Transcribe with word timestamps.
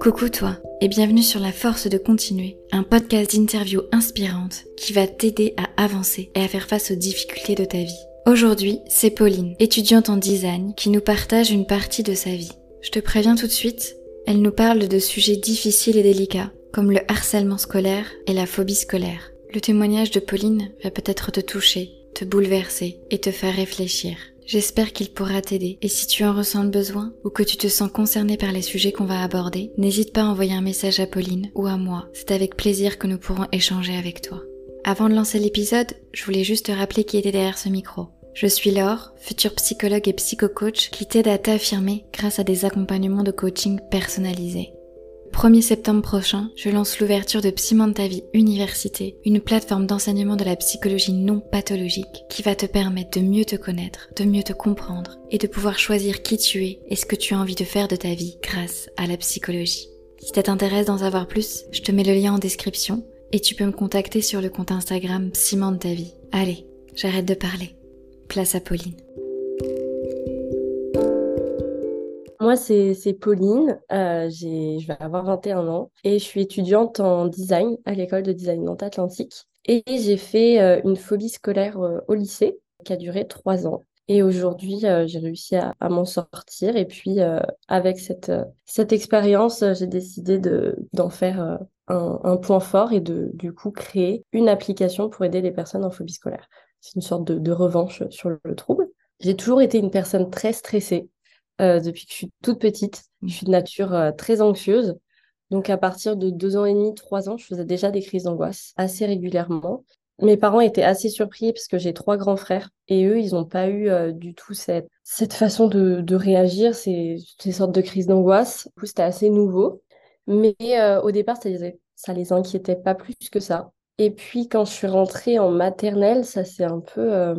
Coucou 0.00 0.28
toi 0.28 0.58
et 0.80 0.88
bienvenue 0.88 1.22
sur 1.22 1.40
La 1.40 1.52
Force 1.52 1.86
de 1.88 1.98
Continuer, 1.98 2.58
un 2.70 2.82
podcast 2.82 3.34
d'interviews 3.34 3.82
inspirantes 3.92 4.64
qui 4.76 4.92
va 4.92 5.06
t'aider 5.06 5.54
à 5.56 5.82
avancer 5.82 6.30
et 6.34 6.40
à 6.40 6.48
faire 6.48 6.66
face 6.66 6.90
aux 6.90 6.96
difficultés 6.96 7.54
de 7.54 7.64
ta 7.64 7.78
vie. 7.78 8.06
Aujourd'hui, 8.26 8.80
c'est 8.88 9.10
Pauline, 9.10 9.54
étudiante 9.58 10.08
en 10.08 10.16
design, 10.16 10.74
qui 10.74 10.88
nous 10.88 11.00
partage 11.00 11.50
une 11.50 11.66
partie 11.66 12.02
de 12.02 12.14
sa 12.14 12.30
vie. 12.30 12.52
Je 12.80 12.90
te 12.90 12.98
préviens 12.98 13.36
tout 13.36 13.46
de 13.46 13.52
suite, 13.52 13.96
elle 14.26 14.40
nous 14.40 14.52
parle 14.52 14.88
de 14.88 14.98
sujets 14.98 15.36
difficiles 15.36 15.98
et 15.98 16.02
délicats, 16.02 16.50
comme 16.72 16.90
le 16.90 17.00
harcèlement 17.08 17.58
scolaire 17.58 18.06
et 18.26 18.32
la 18.32 18.46
phobie 18.46 18.74
scolaire. 18.74 19.32
Le 19.54 19.60
témoignage 19.60 20.10
de 20.10 20.20
Pauline 20.20 20.70
va 20.82 20.90
peut-être 20.90 21.30
te 21.30 21.40
toucher, 21.40 21.92
te 22.14 22.24
bouleverser 22.24 22.98
et 23.10 23.18
te 23.18 23.30
faire 23.30 23.54
réfléchir. 23.54 24.16
J'espère 24.46 24.92
qu'il 24.92 25.10
pourra 25.10 25.40
t'aider 25.40 25.78
et 25.82 25.88
si 25.88 26.06
tu 26.06 26.24
en 26.24 26.34
ressens 26.34 26.64
le 26.64 26.70
besoin 26.70 27.12
ou 27.24 27.30
que 27.30 27.42
tu 27.42 27.56
te 27.56 27.68
sens 27.68 27.90
concerné 27.90 28.36
par 28.36 28.52
les 28.52 28.62
sujets 28.62 28.92
qu'on 28.92 29.04
va 29.04 29.22
aborder, 29.22 29.72
n'hésite 29.78 30.12
pas 30.12 30.22
à 30.22 30.26
envoyer 30.26 30.52
un 30.52 30.60
message 30.60 31.00
à 31.00 31.06
Pauline 31.06 31.50
ou 31.54 31.66
à 31.66 31.76
moi. 31.76 32.08
C'est 32.12 32.32
avec 32.32 32.56
plaisir 32.56 32.98
que 32.98 33.06
nous 33.06 33.18
pourrons 33.18 33.46
échanger 33.52 33.96
avec 33.96 34.20
toi. 34.20 34.42
Avant 34.84 35.08
de 35.08 35.14
lancer 35.14 35.38
l'épisode, 35.38 35.92
je 36.12 36.24
voulais 36.24 36.44
juste 36.44 36.66
te 36.66 36.72
rappeler 36.72 37.04
qui 37.04 37.16
était 37.16 37.32
derrière 37.32 37.58
ce 37.58 37.68
micro. 37.68 38.08
Je 38.34 38.46
suis 38.46 38.70
Laure, 38.70 39.12
future 39.18 39.54
psychologue 39.54 40.08
et 40.08 40.12
psychocoach 40.14 40.90
qui 40.90 41.06
t'aide 41.06 41.28
à 41.28 41.38
t'affirmer 41.38 42.06
grâce 42.12 42.38
à 42.38 42.44
des 42.44 42.64
accompagnements 42.64 43.22
de 43.22 43.30
coaching 43.30 43.78
personnalisés. 43.90 44.72
1er 45.32 45.62
septembre 45.62 46.02
prochain, 46.02 46.50
je 46.56 46.68
lance 46.68 47.00
l'ouverture 47.00 47.40
de 47.40 47.50
ta 47.50 48.06
Vie 48.06 48.22
Université, 48.34 49.16
une 49.24 49.40
plateforme 49.40 49.86
d'enseignement 49.86 50.36
de 50.36 50.44
la 50.44 50.56
psychologie 50.56 51.14
non 51.14 51.40
pathologique 51.40 52.24
qui 52.28 52.42
va 52.42 52.54
te 52.54 52.66
permettre 52.66 53.18
de 53.18 53.26
mieux 53.26 53.44
te 53.44 53.56
connaître, 53.56 54.10
de 54.16 54.24
mieux 54.24 54.42
te 54.42 54.52
comprendre 54.52 55.18
et 55.30 55.38
de 55.38 55.46
pouvoir 55.46 55.78
choisir 55.78 56.22
qui 56.22 56.36
tu 56.36 56.64
es 56.64 56.80
et 56.86 56.96
ce 56.96 57.06
que 57.06 57.16
tu 57.16 57.34
as 57.34 57.38
envie 57.38 57.54
de 57.54 57.64
faire 57.64 57.88
de 57.88 57.96
ta 57.96 58.14
vie 58.14 58.36
grâce 58.42 58.90
à 58.96 59.06
la 59.06 59.16
psychologie. 59.16 59.88
Si 60.20 60.30
ça 60.34 60.42
t'intéresse 60.42 60.86
d'en 60.86 60.98
savoir 60.98 61.26
plus, 61.26 61.64
je 61.72 61.80
te 61.80 61.90
mets 61.90 62.04
le 62.04 62.14
lien 62.14 62.34
en 62.34 62.38
description 62.38 63.02
et 63.32 63.40
tu 63.40 63.54
peux 63.54 63.64
me 63.64 63.72
contacter 63.72 64.20
sur 64.20 64.40
le 64.40 64.50
compte 64.50 64.70
Instagram 64.70 65.30
ta 65.80 65.92
Vie. 65.92 66.14
Allez, 66.30 66.66
j'arrête 66.94 67.26
de 67.26 67.34
parler. 67.34 67.74
Place 68.28 68.54
à 68.54 68.60
Pauline. 68.60 68.94
Moi, 72.42 72.56
c'est 72.56 73.16
Pauline, 73.20 73.78
euh, 73.92 74.28
je 74.28 74.84
vais 74.84 74.96
avoir 74.98 75.24
21 75.24 75.68
ans 75.68 75.92
et 76.02 76.18
je 76.18 76.24
suis 76.24 76.40
étudiante 76.40 76.98
en 76.98 77.26
design 77.26 77.76
à 77.84 77.92
l'école 77.92 78.24
de 78.24 78.32
design 78.32 78.64
Nantes 78.64 78.82
Atlantique. 78.82 79.44
Et 79.66 79.84
j'ai 79.86 80.16
fait 80.16 80.60
euh, 80.60 80.80
une 80.82 80.96
phobie 80.96 81.28
scolaire 81.28 81.78
euh, 81.78 82.00
au 82.08 82.14
lycée 82.14 82.58
qui 82.84 82.92
a 82.92 82.96
duré 82.96 83.28
trois 83.28 83.68
ans. 83.68 83.84
Et 84.08 84.24
aujourd'hui, 84.24 84.80
j'ai 84.80 85.18
réussi 85.20 85.54
à, 85.54 85.72
m'en 85.88 86.04
sortir. 86.04 86.74
Et 86.74 86.84
puis, 86.84 87.20
avec 87.68 88.00
cette, 88.00 88.32
cette 88.66 88.92
expérience, 88.92 89.62
j'ai 89.78 89.86
décidé 89.86 90.40
d'en 90.92 91.08
faire 91.08 91.60
un, 91.86 92.36
point 92.38 92.58
fort 92.58 92.92
et 92.92 93.00
de, 93.00 93.30
du 93.34 93.54
coup, 93.54 93.70
créer 93.70 94.24
une 94.32 94.48
application 94.48 95.08
pour 95.08 95.24
aider 95.24 95.40
les 95.40 95.52
personnes 95.52 95.84
en 95.84 95.90
phobie 95.92 96.12
scolaire. 96.12 96.48
C'est 96.80 96.96
une 96.96 97.02
sorte 97.02 97.24
de, 97.24 97.38
de 97.38 97.52
revanche 97.52 98.02
sur 98.10 98.30
le 98.30 98.54
trouble. 98.56 98.88
J'ai 99.20 99.36
toujours 99.36 99.62
été 99.62 99.78
une 99.78 99.92
personne 99.92 100.28
très 100.30 100.52
stressée. 100.52 101.08
Euh, 101.62 101.80
depuis 101.80 102.06
que 102.06 102.12
je 102.12 102.16
suis 102.16 102.30
toute 102.42 102.58
petite. 102.60 103.04
Je 103.22 103.32
suis 103.32 103.46
de 103.46 103.50
nature 103.52 103.94
euh, 103.94 104.10
très 104.10 104.40
anxieuse. 104.40 104.96
Donc 105.50 105.70
à 105.70 105.76
partir 105.76 106.16
de 106.16 106.30
deux 106.30 106.56
ans 106.56 106.64
et 106.64 106.74
demi, 106.74 106.94
trois 106.94 107.28
ans, 107.28 107.36
je 107.36 107.44
faisais 107.44 107.64
déjà 107.64 107.90
des 107.90 108.00
crises 108.00 108.24
d'angoisse 108.24 108.72
assez 108.76 109.06
régulièrement. 109.06 109.84
Mes 110.20 110.36
parents 110.36 110.60
étaient 110.60 110.82
assez 110.82 111.08
surpris 111.08 111.52
parce 111.52 111.68
que 111.68 111.78
j'ai 111.78 111.92
trois 111.92 112.16
grands 112.16 112.36
frères 112.36 112.70
et 112.88 113.04
eux, 113.06 113.20
ils 113.20 113.32
n'ont 113.32 113.44
pas 113.44 113.68
eu 113.68 113.88
euh, 113.88 114.12
du 114.12 114.34
tout 114.34 114.54
cette, 114.54 114.88
cette 115.04 115.34
façon 115.34 115.68
de, 115.68 116.00
de 116.00 116.16
réagir, 116.16 116.74
ces, 116.74 117.16
ces 117.38 117.52
sortes 117.52 117.72
de 117.74 117.80
crises 117.80 118.06
d'angoisse. 118.06 118.68
Du 118.74 118.80
coup, 118.80 118.86
c'était 118.86 119.02
assez 119.02 119.30
nouveau. 119.30 119.82
Mais 120.26 120.54
au 121.02 121.10
départ, 121.10 121.36
ça 121.42 121.48
les, 121.48 121.80
ça 121.96 122.12
les 122.12 122.32
inquiétait 122.32 122.76
pas 122.76 122.94
plus 122.94 123.14
que 123.30 123.40
ça. 123.40 123.72
Et 123.98 124.10
puis 124.10 124.48
quand 124.48 124.64
je 124.64 124.72
suis 124.72 124.86
rentrée 124.86 125.38
en 125.38 125.50
maternelle, 125.50 126.24
ça 126.24 126.44
s'est 126.44 126.64
un 126.64 126.78
peu 126.80 127.34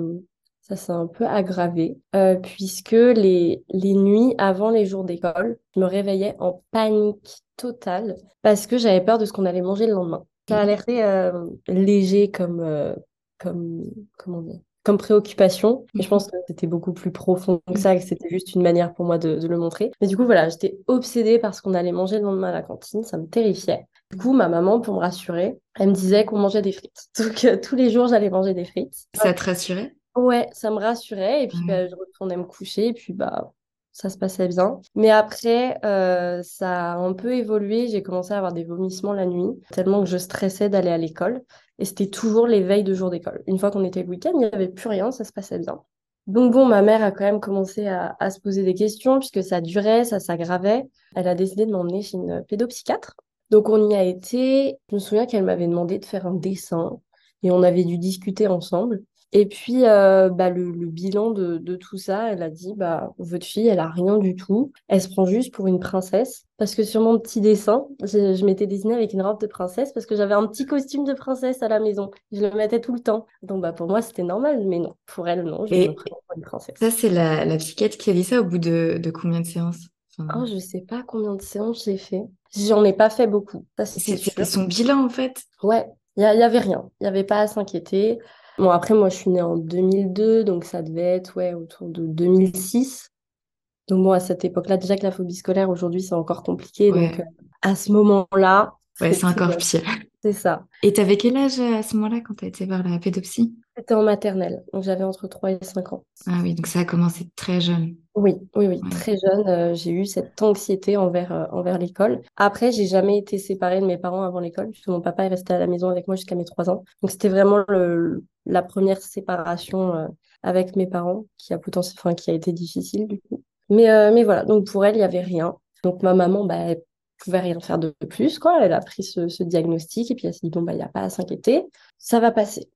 ça 0.76 0.86
s'est 0.86 0.92
un 0.92 1.08
peu 1.08 1.26
aggravé, 1.26 1.98
euh, 2.16 2.36
puisque 2.36 2.92
les, 2.92 3.64
les 3.70 3.94
nuits 3.94 4.36
avant 4.38 4.70
les 4.70 4.86
jours 4.86 5.04
d'école, 5.04 5.58
je 5.76 5.80
me 5.80 5.86
réveillais 5.86 6.36
en 6.40 6.64
panique 6.72 7.44
totale 7.58 8.16
parce 8.42 8.68
que 8.68 8.78
j'avais 8.78 9.02
peur 9.04 9.18
de 9.18 9.26
ce 9.26 9.34
qu'on 9.34 9.46
allait 9.46 9.62
manger 9.62 9.88
le 9.88 9.94
lendemain. 9.94 10.26
Ça 10.50 10.60
a 10.62 10.66
l'air 10.66 10.84
euh, 10.90 11.48
léger 11.68 12.30
comme, 12.32 12.60
euh, 12.60 12.94
comme, 13.38 13.84
comment 14.18 14.42
dire, 14.42 14.60
comme 14.84 14.98
préoccupation. 14.98 15.86
Mais 15.94 16.04
je 16.04 16.10
pense 16.10 16.28
que 16.28 16.36
c'était 16.48 16.68
beaucoup 16.68 16.94
plus 16.94 17.12
profond 17.12 17.62
que 17.74 17.80
ça, 17.80 17.96
que 17.96 18.02
c'était 18.02 18.30
juste 18.30 18.54
une 18.56 18.62
manière 18.64 18.94
pour 18.94 19.06
moi 19.06 19.18
de, 19.18 19.36
de 19.38 19.48
le 19.48 19.58
montrer. 19.58 19.92
Mais 20.02 20.08
du 20.08 20.18
coup, 20.18 20.26
voilà, 20.26 20.50
j'étais 20.50 20.78
obsédée 20.88 21.40
par 21.40 21.56
ce 21.56 21.62
qu'on 21.62 21.74
allait 21.74 21.92
manger 21.92 22.18
le 22.18 22.24
lendemain 22.26 22.50
à 22.50 22.54
la 22.54 22.62
cantine. 22.62 23.04
Ça 23.04 23.18
me 23.18 23.28
terrifiait. 23.28 23.88
Du 24.12 24.18
coup, 24.18 24.34
ma 24.34 24.50
maman, 24.50 24.80
pour 24.82 24.96
me 24.96 25.00
rassurer, 25.00 25.58
elle 25.80 25.90
me 25.90 25.94
disait 25.94 26.26
qu'on 26.26 26.38
mangeait 26.38 26.62
des 26.62 26.72
frites. 26.72 27.08
Donc, 27.18 27.62
tous 27.62 27.76
les 27.76 27.90
jours, 27.90 28.08
j'allais 28.08 28.30
manger 28.30 28.54
des 28.54 28.66
frites. 28.66 29.08
Ça 29.16 29.34
te 29.34 29.44
rassurait? 29.44 29.96
Ouais, 30.16 30.48
ça 30.54 30.70
me 30.70 30.78
rassurait. 30.78 31.44
Et 31.44 31.48
puis, 31.48 31.64
bah, 31.64 31.88
je 31.88 31.96
retournais 31.96 32.38
me 32.38 32.44
coucher. 32.44 32.88
Et 32.90 32.94
puis, 32.94 33.14
bah, 33.14 33.52
ça 33.92 34.10
se 34.10 34.18
passait 34.18 34.48
bien. 34.48 34.80
Mais 34.96 35.10
après, 35.10 35.80
euh, 35.86 36.42
ça 36.44 36.94
a 36.94 36.96
un 36.98 37.14
peu 37.14 37.36
évolué. 37.36 37.88
J'ai 37.88 38.04
commencé 38.04 38.34
à 38.34 38.38
avoir 38.38 38.54
des 38.54 38.64
vomissements 38.64 39.14
la 39.14 39.26
nuit, 39.26 39.48
tellement 39.72 40.04
que 40.04 40.10
je 40.10 40.18
stressais 40.18 40.70
d'aller 40.70 40.90
à 40.90 40.98
l'école. 40.98 41.44
Et 41.80 41.86
c'était 41.86 42.08
toujours 42.10 42.48
les 42.48 42.62
veilles 42.62 42.84
de 42.84 42.94
jour 42.94 43.10
d'école. 43.10 43.44
Une 43.48 43.58
fois 43.58 43.72
qu'on 43.72 43.84
était 43.84 44.04
le 44.04 44.10
week-end, 44.10 44.32
il 44.36 44.40
n'y 44.40 44.46
avait 44.46 44.68
plus 44.70 44.90
rien, 44.90 45.12
ça 45.12 45.24
se 45.24 45.32
passait 45.34 45.60
bien. 45.60 45.82
Donc 46.28 46.54
bon, 46.54 46.66
ma 46.66 46.82
mère 46.82 47.04
a 47.04 47.12
quand 47.12 47.26
même 47.26 47.42
commencé 47.42 47.88
à, 47.88 48.16
à 48.20 48.30
se 48.30 48.40
poser 48.40 48.64
des 48.64 48.74
questions 48.76 49.20
puisque 49.20 49.44
ça 49.44 49.60
durait, 49.62 50.06
ça 50.06 50.20
s'aggravait. 50.20 50.88
Elle 51.16 51.28
a 51.28 51.36
décidé 51.36 51.66
de 51.66 51.72
m'emmener 51.72 52.02
chez 52.02 52.18
une 52.18 52.44
pédopsychiatre. 52.48 53.16
Donc 53.50 53.68
on 53.70 53.90
y 53.90 53.96
a 53.96 54.04
été. 54.04 54.78
Je 54.90 54.96
me 54.96 55.00
souviens 55.00 55.26
qu'elle 55.26 55.44
m'avait 55.44 55.68
demandé 55.68 56.00
de 56.00 56.06
faire 56.06 56.26
un 56.28 56.34
dessin 56.36 57.00
et 57.42 57.52
on 57.52 57.62
avait 57.64 57.84
dû 57.84 57.98
discuter 57.98 58.48
ensemble. 58.48 59.04
Et 59.36 59.48
puis, 59.48 59.88
euh, 59.88 60.30
bah, 60.30 60.52
le, 60.52 60.72
bilan 60.72 61.32
de, 61.32 61.58
de, 61.58 61.76
tout 61.76 61.98
ça, 61.98 62.32
elle 62.32 62.44
a 62.44 62.52
dit, 62.52 62.76
bah, 62.78 63.14
votre 63.18 63.46
fille, 63.48 63.68
elle 63.68 63.80
a 63.80 63.90
rien 63.90 64.20
du 64.20 64.36
tout. 64.36 64.72
Elle 64.88 65.02
se 65.02 65.10
prend 65.10 65.26
juste 65.26 65.52
pour 65.52 65.66
une 65.66 65.80
princesse. 65.80 66.46
Parce 66.58 66.76
que 66.76 66.84
sur 66.84 67.02
mon 67.02 67.18
petit 67.20 67.42
dessin, 67.42 67.88
je, 68.04 68.36
je 68.36 68.46
m'étais 68.46 68.68
dessinée 68.68 68.94
avec 68.94 69.12
une 69.12 69.24
robe 69.24 69.42
de 69.42 69.48
princesse 69.48 69.92
parce 69.92 70.06
que 70.06 70.16
j'avais 70.16 70.36
un 70.36 70.46
petit 70.46 70.68
costume 70.68 71.04
de 71.04 71.14
princesse 71.14 71.64
à 71.64 71.68
la 71.68 71.80
maison. 71.80 72.12
Je 72.32 72.42
le 72.42 72.52
mettais 72.52 72.80
tout 72.80 72.94
le 72.94 73.00
temps. 73.00 73.26
Donc, 73.42 73.64
bah, 73.64 73.74
pour 73.74 73.88
moi, 73.88 74.04
c'était 74.04 74.22
normal. 74.22 74.64
Mais 74.68 74.78
non, 74.78 74.94
pour 75.08 75.28
elle, 75.28 75.42
non. 75.42 75.66
Je 75.66 75.74
me 75.74 75.94
prends 75.96 76.20
pour 76.28 76.38
une 76.38 76.44
princesse. 76.44 76.76
Ça, 76.80 76.92
c'est 76.92 77.10
la, 77.10 77.44
la 77.44 77.58
psychiatre 77.58 77.98
qui 77.98 78.12
a 78.12 78.14
dit 78.14 78.24
ça 78.24 78.40
au 78.40 78.44
bout 78.44 78.60
de, 78.60 79.00
de 79.02 79.10
combien 79.10 79.42
de 79.42 79.48
séances? 79.48 79.88
Oh, 80.20 80.46
je 80.46 80.60
sais 80.60 80.82
pas 80.82 81.02
combien 81.02 81.34
de 81.34 81.42
séances 81.42 81.86
j'ai 81.86 81.98
fait. 81.98 82.22
J'en 82.56 82.84
ai 82.84 82.94
pas 82.94 83.10
fait 83.10 83.26
beaucoup. 83.26 83.66
C'était 83.84 84.46
son 84.46 84.66
bilan, 84.66 85.04
en 85.04 85.10
fait? 85.10 85.42
Ouais, 85.64 85.88
il 86.18 86.22
y, 86.22 86.24
y, 86.24 86.44
avait 86.44 86.60
rien. 86.60 86.88
Il 87.02 87.06
y 87.06 87.08
avait 87.08 87.24
pas 87.24 87.40
à 87.40 87.48
s'inquiéter. 87.48 88.20
Bon, 88.58 88.70
après, 88.70 88.94
moi, 88.94 89.10
je 89.10 89.16
suis 89.16 89.30
née 89.30 89.42
en 89.42 89.58
2002, 89.58 90.44
donc 90.44 90.64
ça 90.64 90.82
devait 90.82 91.02
être 91.02 91.38
ouais, 91.38 91.54
autour 91.54 91.90
de 91.90 92.06
2006. 92.06 93.12
Donc, 93.88 94.04
bon, 94.04 94.12
à 94.12 94.20
cette 94.20 94.46
époque-là, 94.46 94.78
déjà 94.78 94.96
que 94.96 95.04
la 95.04 95.12
phobie 95.12 95.36
scolaire, 95.36 95.70
aujourd'hui, 95.70 96.02
c'est 96.02 96.16
encore 96.16 96.44
compliqué. 96.44 96.92
Donc, 96.92 97.20
euh, 97.20 97.24
à 97.62 97.76
ce 97.76 97.92
moment-là. 97.92 98.74
Ouais, 99.02 99.14
c'est 99.14 99.26
encore 99.26 99.58
pire. 99.58 99.82
C'est 100.22 100.34
ça. 100.34 100.66
Et 100.84 100.94
t'avais 100.94 101.18
quel 101.18 101.36
âge 101.36 101.60
euh, 101.60 101.76
à 101.76 101.84
ce 101.84 101.98
moment-là 101.98 102.22
quand 102.22 102.36
tu 102.36 102.46
as 102.46 102.48
été 102.48 102.66
voir 102.66 102.82
la 102.88 102.98
pédopsie? 102.98 103.56
C'était 103.76 103.96
en 103.96 104.04
maternelle, 104.04 104.64
donc 104.72 104.84
j'avais 104.84 105.04
entre 105.04 105.28
3 105.28 105.52
et 105.52 105.58
5 105.62 105.94
ans. 105.94 106.06
Ah 106.28 106.40
oui, 106.44 106.54
donc 106.54 106.68
ça 106.68 106.80
a 106.80 106.86
commencé 106.86 107.28
très 107.36 107.60
jeune. 107.60 107.96
Oui, 108.16 108.36
oui, 108.56 108.68
oui, 108.68 108.80
très 108.92 109.18
jeune. 109.18 109.48
Euh, 109.50 109.74
j'ai 109.74 109.92
eu 109.92 110.06
cette 110.06 110.40
anxiété 110.42 110.96
envers, 110.96 111.50
envers 111.52 111.80
l'école. 111.80 112.22
Après, 112.38 112.72
j'ai 112.72 112.86
jamais 112.86 113.18
été 113.18 113.38
séparée 113.40 113.82
de 113.82 113.86
mes 113.86 113.98
parents 113.98 114.24
avant 114.24 114.40
l'école, 114.40 114.70
puisque 114.70 114.88
mon 114.88 115.02
papa 115.02 115.26
est 115.26 115.30
resté 115.30 115.54
à 115.54 115.60
la 115.60 115.68
maison 115.68 115.90
avec 115.90 116.08
moi 116.08 116.16
jusqu'à 116.16 116.36
mes 116.36 116.46
3 116.46 116.70
ans. 116.70 116.84
Donc 117.02 117.12
c'était 117.12 117.30
vraiment 117.30 117.66
le, 117.68 118.24
la 118.46 118.62
première 118.62 119.02
séparation 119.02 119.96
euh, 119.96 120.08
avec 120.44 120.76
mes 120.76 120.88
parents 120.88 121.26
qui 121.38 121.54
a 121.54 121.58
potentiellement, 121.58 122.00
enfin, 122.00 122.16
qui 122.16 122.32
a 122.32 122.34
été 122.34 122.52
difficile 122.52 123.08
du 123.08 123.20
coup. 123.22 123.44
Mais, 123.70 123.90
euh, 123.90 124.12
mais 124.14 124.24
voilà, 124.24 124.46
donc 124.46 124.68
pour 124.68 124.86
elle, 124.86 124.96
il 124.96 125.00
n'y 125.00 125.04
avait 125.04 125.22
rien. 125.22 125.56
Donc 125.84 126.04
ma 126.04 126.14
maman, 126.14 126.46
bah, 126.46 126.56
elle 126.56 126.82
pouvait 127.18 127.40
rien 127.40 127.60
faire 127.60 127.80
de 127.80 127.96
plus, 128.10 128.40
quoi. 128.40 128.60
Elle 128.64 128.74
a 128.74 128.82
pris 128.82 129.04
ce, 129.04 129.28
ce 129.28 129.44
diagnostic 129.44 130.12
et 130.12 130.16
puis 130.16 130.28
elle 130.28 130.34
s'est 130.34 130.42
dit, 130.44 130.50
bon, 130.50 130.62
bah, 130.62 130.74
il 130.74 130.78
n'y 130.78 130.84
a 130.84 130.90
pas 130.90 131.02
à 131.02 131.10
s'inquiéter, 131.10 131.66
ça 131.98 132.20
va 132.20 132.32
passer. 132.32 132.70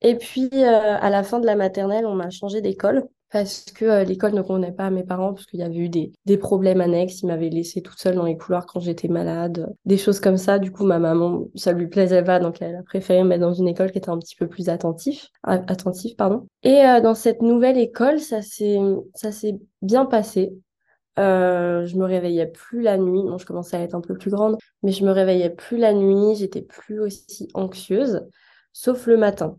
Et 0.00 0.16
puis, 0.16 0.50
euh, 0.52 0.98
à 0.98 1.10
la 1.10 1.22
fin 1.22 1.40
de 1.40 1.46
la 1.46 1.56
maternelle, 1.56 2.06
on 2.06 2.14
m'a 2.14 2.30
changé 2.30 2.60
d'école 2.60 3.08
parce 3.34 3.64
que 3.64 3.84
euh, 3.84 4.04
l'école 4.04 4.32
ne 4.32 4.42
convenait 4.42 4.70
pas 4.70 4.86
à 4.86 4.90
mes 4.90 5.02
parents, 5.02 5.34
parce 5.34 5.46
qu'il 5.46 5.58
y 5.58 5.64
avait 5.64 5.74
eu 5.74 5.88
des, 5.88 6.36
problèmes 6.36 6.80
annexes. 6.80 7.22
Ils 7.22 7.26
m'avaient 7.26 7.48
laissé 7.48 7.82
toute 7.82 7.98
seule 7.98 8.14
dans 8.14 8.26
les 8.26 8.36
couloirs 8.36 8.64
quand 8.64 8.78
j'étais 8.78 9.08
malade, 9.08 9.74
des 9.84 9.98
choses 9.98 10.20
comme 10.20 10.36
ça. 10.36 10.60
Du 10.60 10.70
coup, 10.70 10.84
ma 10.84 11.00
maman, 11.00 11.48
ça 11.56 11.72
lui 11.72 11.88
plaisait 11.88 12.22
pas, 12.22 12.38
donc 12.38 12.62
elle 12.62 12.76
a 12.76 12.84
préféré 12.84 13.24
me 13.24 13.30
mettre 13.30 13.40
dans 13.40 13.52
une 13.52 13.66
école 13.66 13.90
qui 13.90 13.98
était 13.98 14.08
un 14.08 14.20
petit 14.20 14.36
peu 14.36 14.46
plus 14.46 14.68
attentif, 14.68 15.30
attentive. 15.42 16.14
Pardon. 16.14 16.46
Et 16.62 16.76
euh, 16.86 17.00
dans 17.00 17.16
cette 17.16 17.42
nouvelle 17.42 17.76
école, 17.76 18.20
ça 18.20 18.40
s'est 18.40 18.78
ça 19.16 19.32
s'est 19.32 19.58
bien 19.82 20.06
passé. 20.06 20.54
Euh, 21.18 21.86
je 21.86 21.96
me 21.96 22.04
réveillais 22.04 22.46
plus 22.46 22.82
la 22.82 22.98
nuit. 22.98 23.22
Bon, 23.24 23.36
je 23.36 23.46
commençais 23.46 23.76
à 23.76 23.80
être 23.80 23.96
un 23.96 24.00
peu 24.00 24.16
plus 24.16 24.30
grande, 24.30 24.58
mais 24.84 24.92
je 24.92 25.04
me 25.04 25.10
réveillais 25.10 25.50
plus 25.50 25.78
la 25.78 25.92
nuit. 25.92 26.36
J'étais 26.36 26.62
plus 26.62 27.00
aussi 27.00 27.48
anxieuse, 27.54 28.28
sauf 28.72 29.08
le 29.08 29.16
matin. 29.16 29.56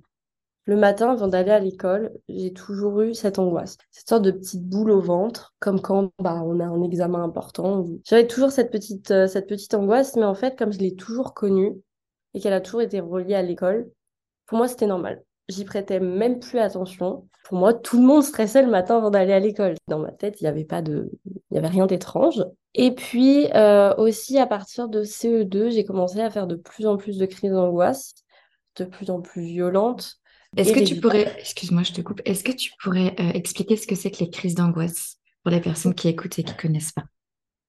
Le 0.66 0.76
matin, 0.76 1.12
avant 1.12 1.28
d'aller 1.28 1.52
à 1.52 1.60
l'école, 1.60 2.12
j'ai 2.28 2.52
toujours 2.52 3.02
eu 3.02 3.14
cette 3.14 3.38
angoisse, 3.38 3.78
cette 3.92 4.10
sorte 4.10 4.24
de 4.24 4.32
petite 4.32 4.64
boule 4.64 4.90
au 4.90 5.00
ventre, 5.00 5.54
comme 5.60 5.80
quand 5.80 6.12
bah, 6.20 6.42
on 6.44 6.60
a 6.60 6.66
un 6.66 6.82
examen 6.82 7.24
important. 7.24 7.86
J'avais 8.04 8.26
toujours 8.26 8.52
cette 8.52 8.72
petite, 8.72 9.12
euh, 9.12 9.28
cette 9.28 9.48
petite 9.48 9.76
angoisse, 9.76 10.16
mais 10.16 10.24
en 10.24 10.34
fait, 10.34 10.58
comme 10.58 10.74
je 10.74 10.80
l'ai 10.80 10.96
toujours 10.96 11.36
connue 11.36 11.74
et 12.34 12.40
qu'elle 12.40 12.54
a 12.54 12.62
toujours 12.62 12.82
été 12.82 13.00
reliée 13.00 13.36
à 13.36 13.44
l'école, 13.44 13.92
pour 14.48 14.58
moi, 14.58 14.68
c'était 14.68 14.88
normal. 14.88 15.24
J'y 15.50 15.66
prêtais 15.66 16.00
même 16.00 16.40
plus 16.40 16.58
attention. 16.58 17.28
Pour 17.44 17.60
moi, 17.60 17.76
tout 17.76 18.00
le 18.00 18.08
monde 18.08 18.24
stressait 18.24 18.64
le 18.64 18.72
matin 18.72 18.98
avant 18.98 19.12
d'aller 19.12 19.34
à 19.34 19.40
l'école. 19.40 19.76
Dans 19.88 20.00
ma 20.00 20.12
tête, 20.12 20.42
il 20.42 20.46
n'y 20.46 20.50
avait 20.50 20.66
pas 20.66 20.82
de, 20.82 21.12
il 21.26 21.56
y 21.56 21.58
avait 21.60 21.68
rien 21.68 21.86
d'étrange. 21.86 22.44
Et 22.74 22.96
puis 22.96 23.48
euh, 23.54 23.94
aussi, 23.98 24.40
à 24.40 24.48
partir 24.48 24.90
de 24.90 25.04
CE2, 25.04 25.70
j'ai 25.70 25.86
commencé 25.86 26.20
à 26.22 26.32
faire 26.32 26.48
de 26.48 26.56
plus 26.56 26.88
en 26.88 26.98
plus 26.98 27.20
de 27.20 27.26
crises 27.28 27.52
d'angoisse, 27.52 28.16
de 28.78 28.86
plus 28.86 29.12
en 29.12 29.22
plus 29.22 29.44
violentes. 29.44 30.18
Est-ce 30.58 30.74
que 30.74 30.84
tu 30.84 31.00
pourrais, 31.00 31.36
excuse-moi, 31.40 31.84
je 31.84 31.94
te 31.94 32.02
coupe, 32.02 32.22
est-ce 32.26 32.44
que 32.44 32.52
tu 32.52 32.72
pourrais 32.82 33.16
euh, 33.20 33.32
expliquer 33.34 33.78
ce 33.78 33.88
que 33.88 33.96
c'est 33.96 34.12
que 34.12 34.20
les 34.20 34.30
crises 34.30 34.56
d'angoisse 34.56 35.18
pour 35.44 35.52
les 35.52 35.62
personnes 35.62 35.94
qui 35.94 36.08
écoutent 36.08 36.40
et 36.40 36.44
qui 36.44 36.56
connaissent 36.56 36.92
pas? 36.92 37.04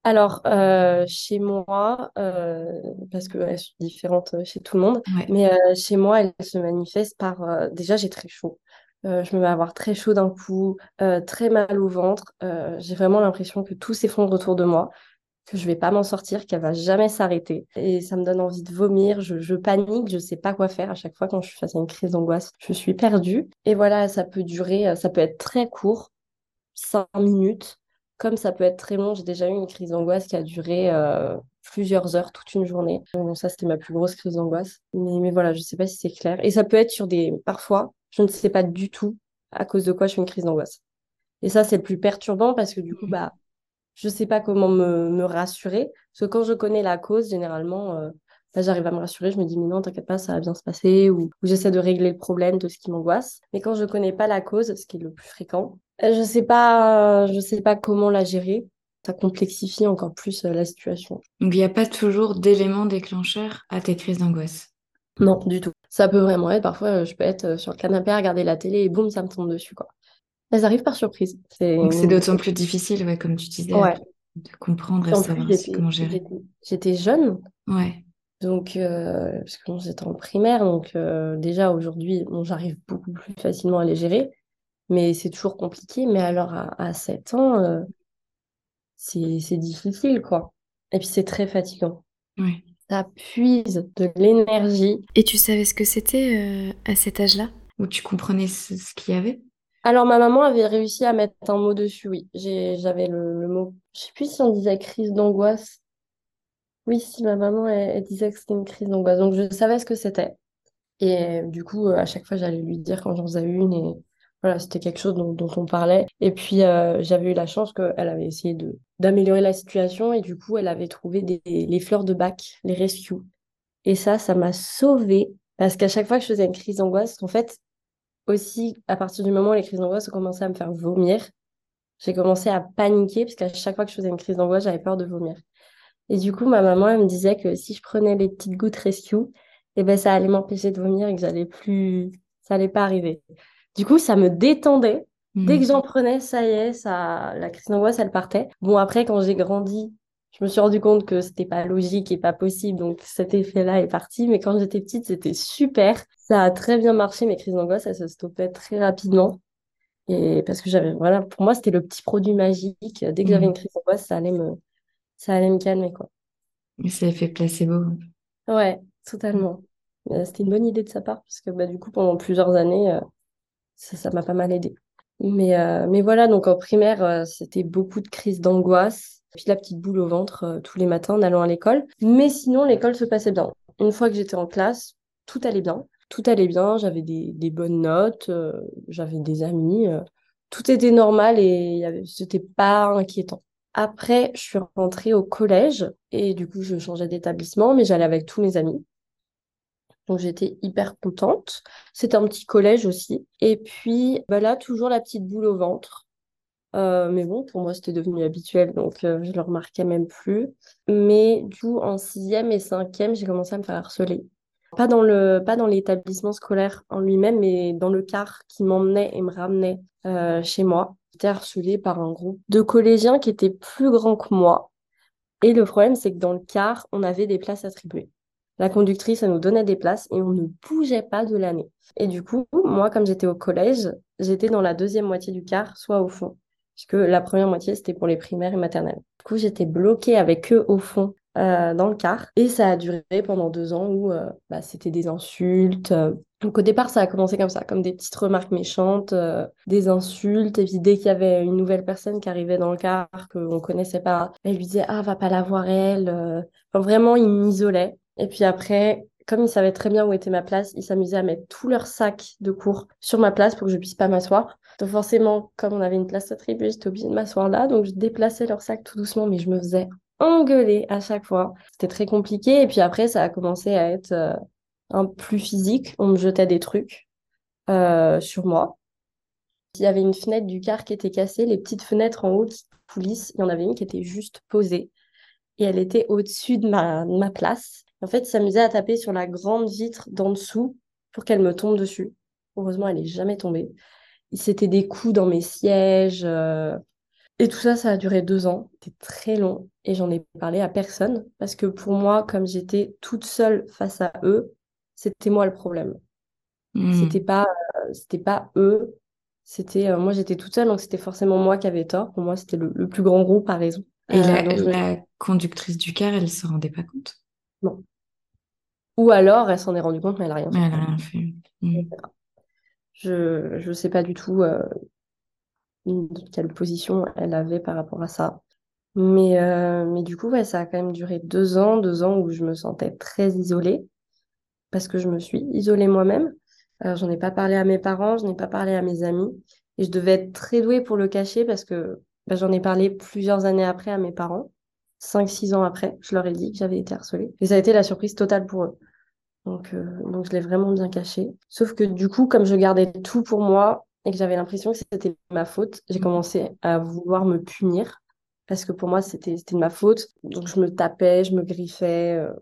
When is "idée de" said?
170.66-170.88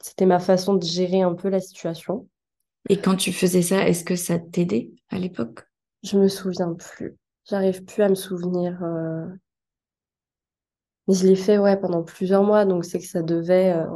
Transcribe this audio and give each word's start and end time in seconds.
C'était 0.00 0.26
ma 0.26 0.40
façon 0.40 0.74
de 0.74 0.84
gérer 0.84 1.22
un 1.22 1.34
peu 1.36 1.48
la 1.50 1.60
situation. 1.60 2.28
Et 2.88 3.00
quand 3.00 3.14
tu 3.14 3.32
faisais 3.32 3.62
ça, 3.62 3.86
est-ce 3.88 4.02
que 4.02 4.16
ça 4.16 4.40
t'aidait 4.40 4.90
à 5.10 5.18
l'époque? 5.20 5.60
Je 6.02 6.18
me 6.18 6.26
souviens 6.26 6.74
plus. 6.74 7.16
J'arrive 7.44 7.84
plus 7.84 8.02
à 8.02 8.08
me 8.08 8.16
souvenir. 8.16 8.82
euh, 8.82 9.26
Mais 11.08 11.14
je 11.14 11.26
l'ai 11.26 11.34
fait 11.36 11.58
ouais 11.58 11.76
pendant 11.78 12.02
plusieurs 12.04 12.42
mois, 12.44 12.64
donc 12.64 12.84
c'est 12.84 12.98
que 13.00 13.06
ça 13.06 13.22
devait 13.22 13.72
euh, 13.72 13.86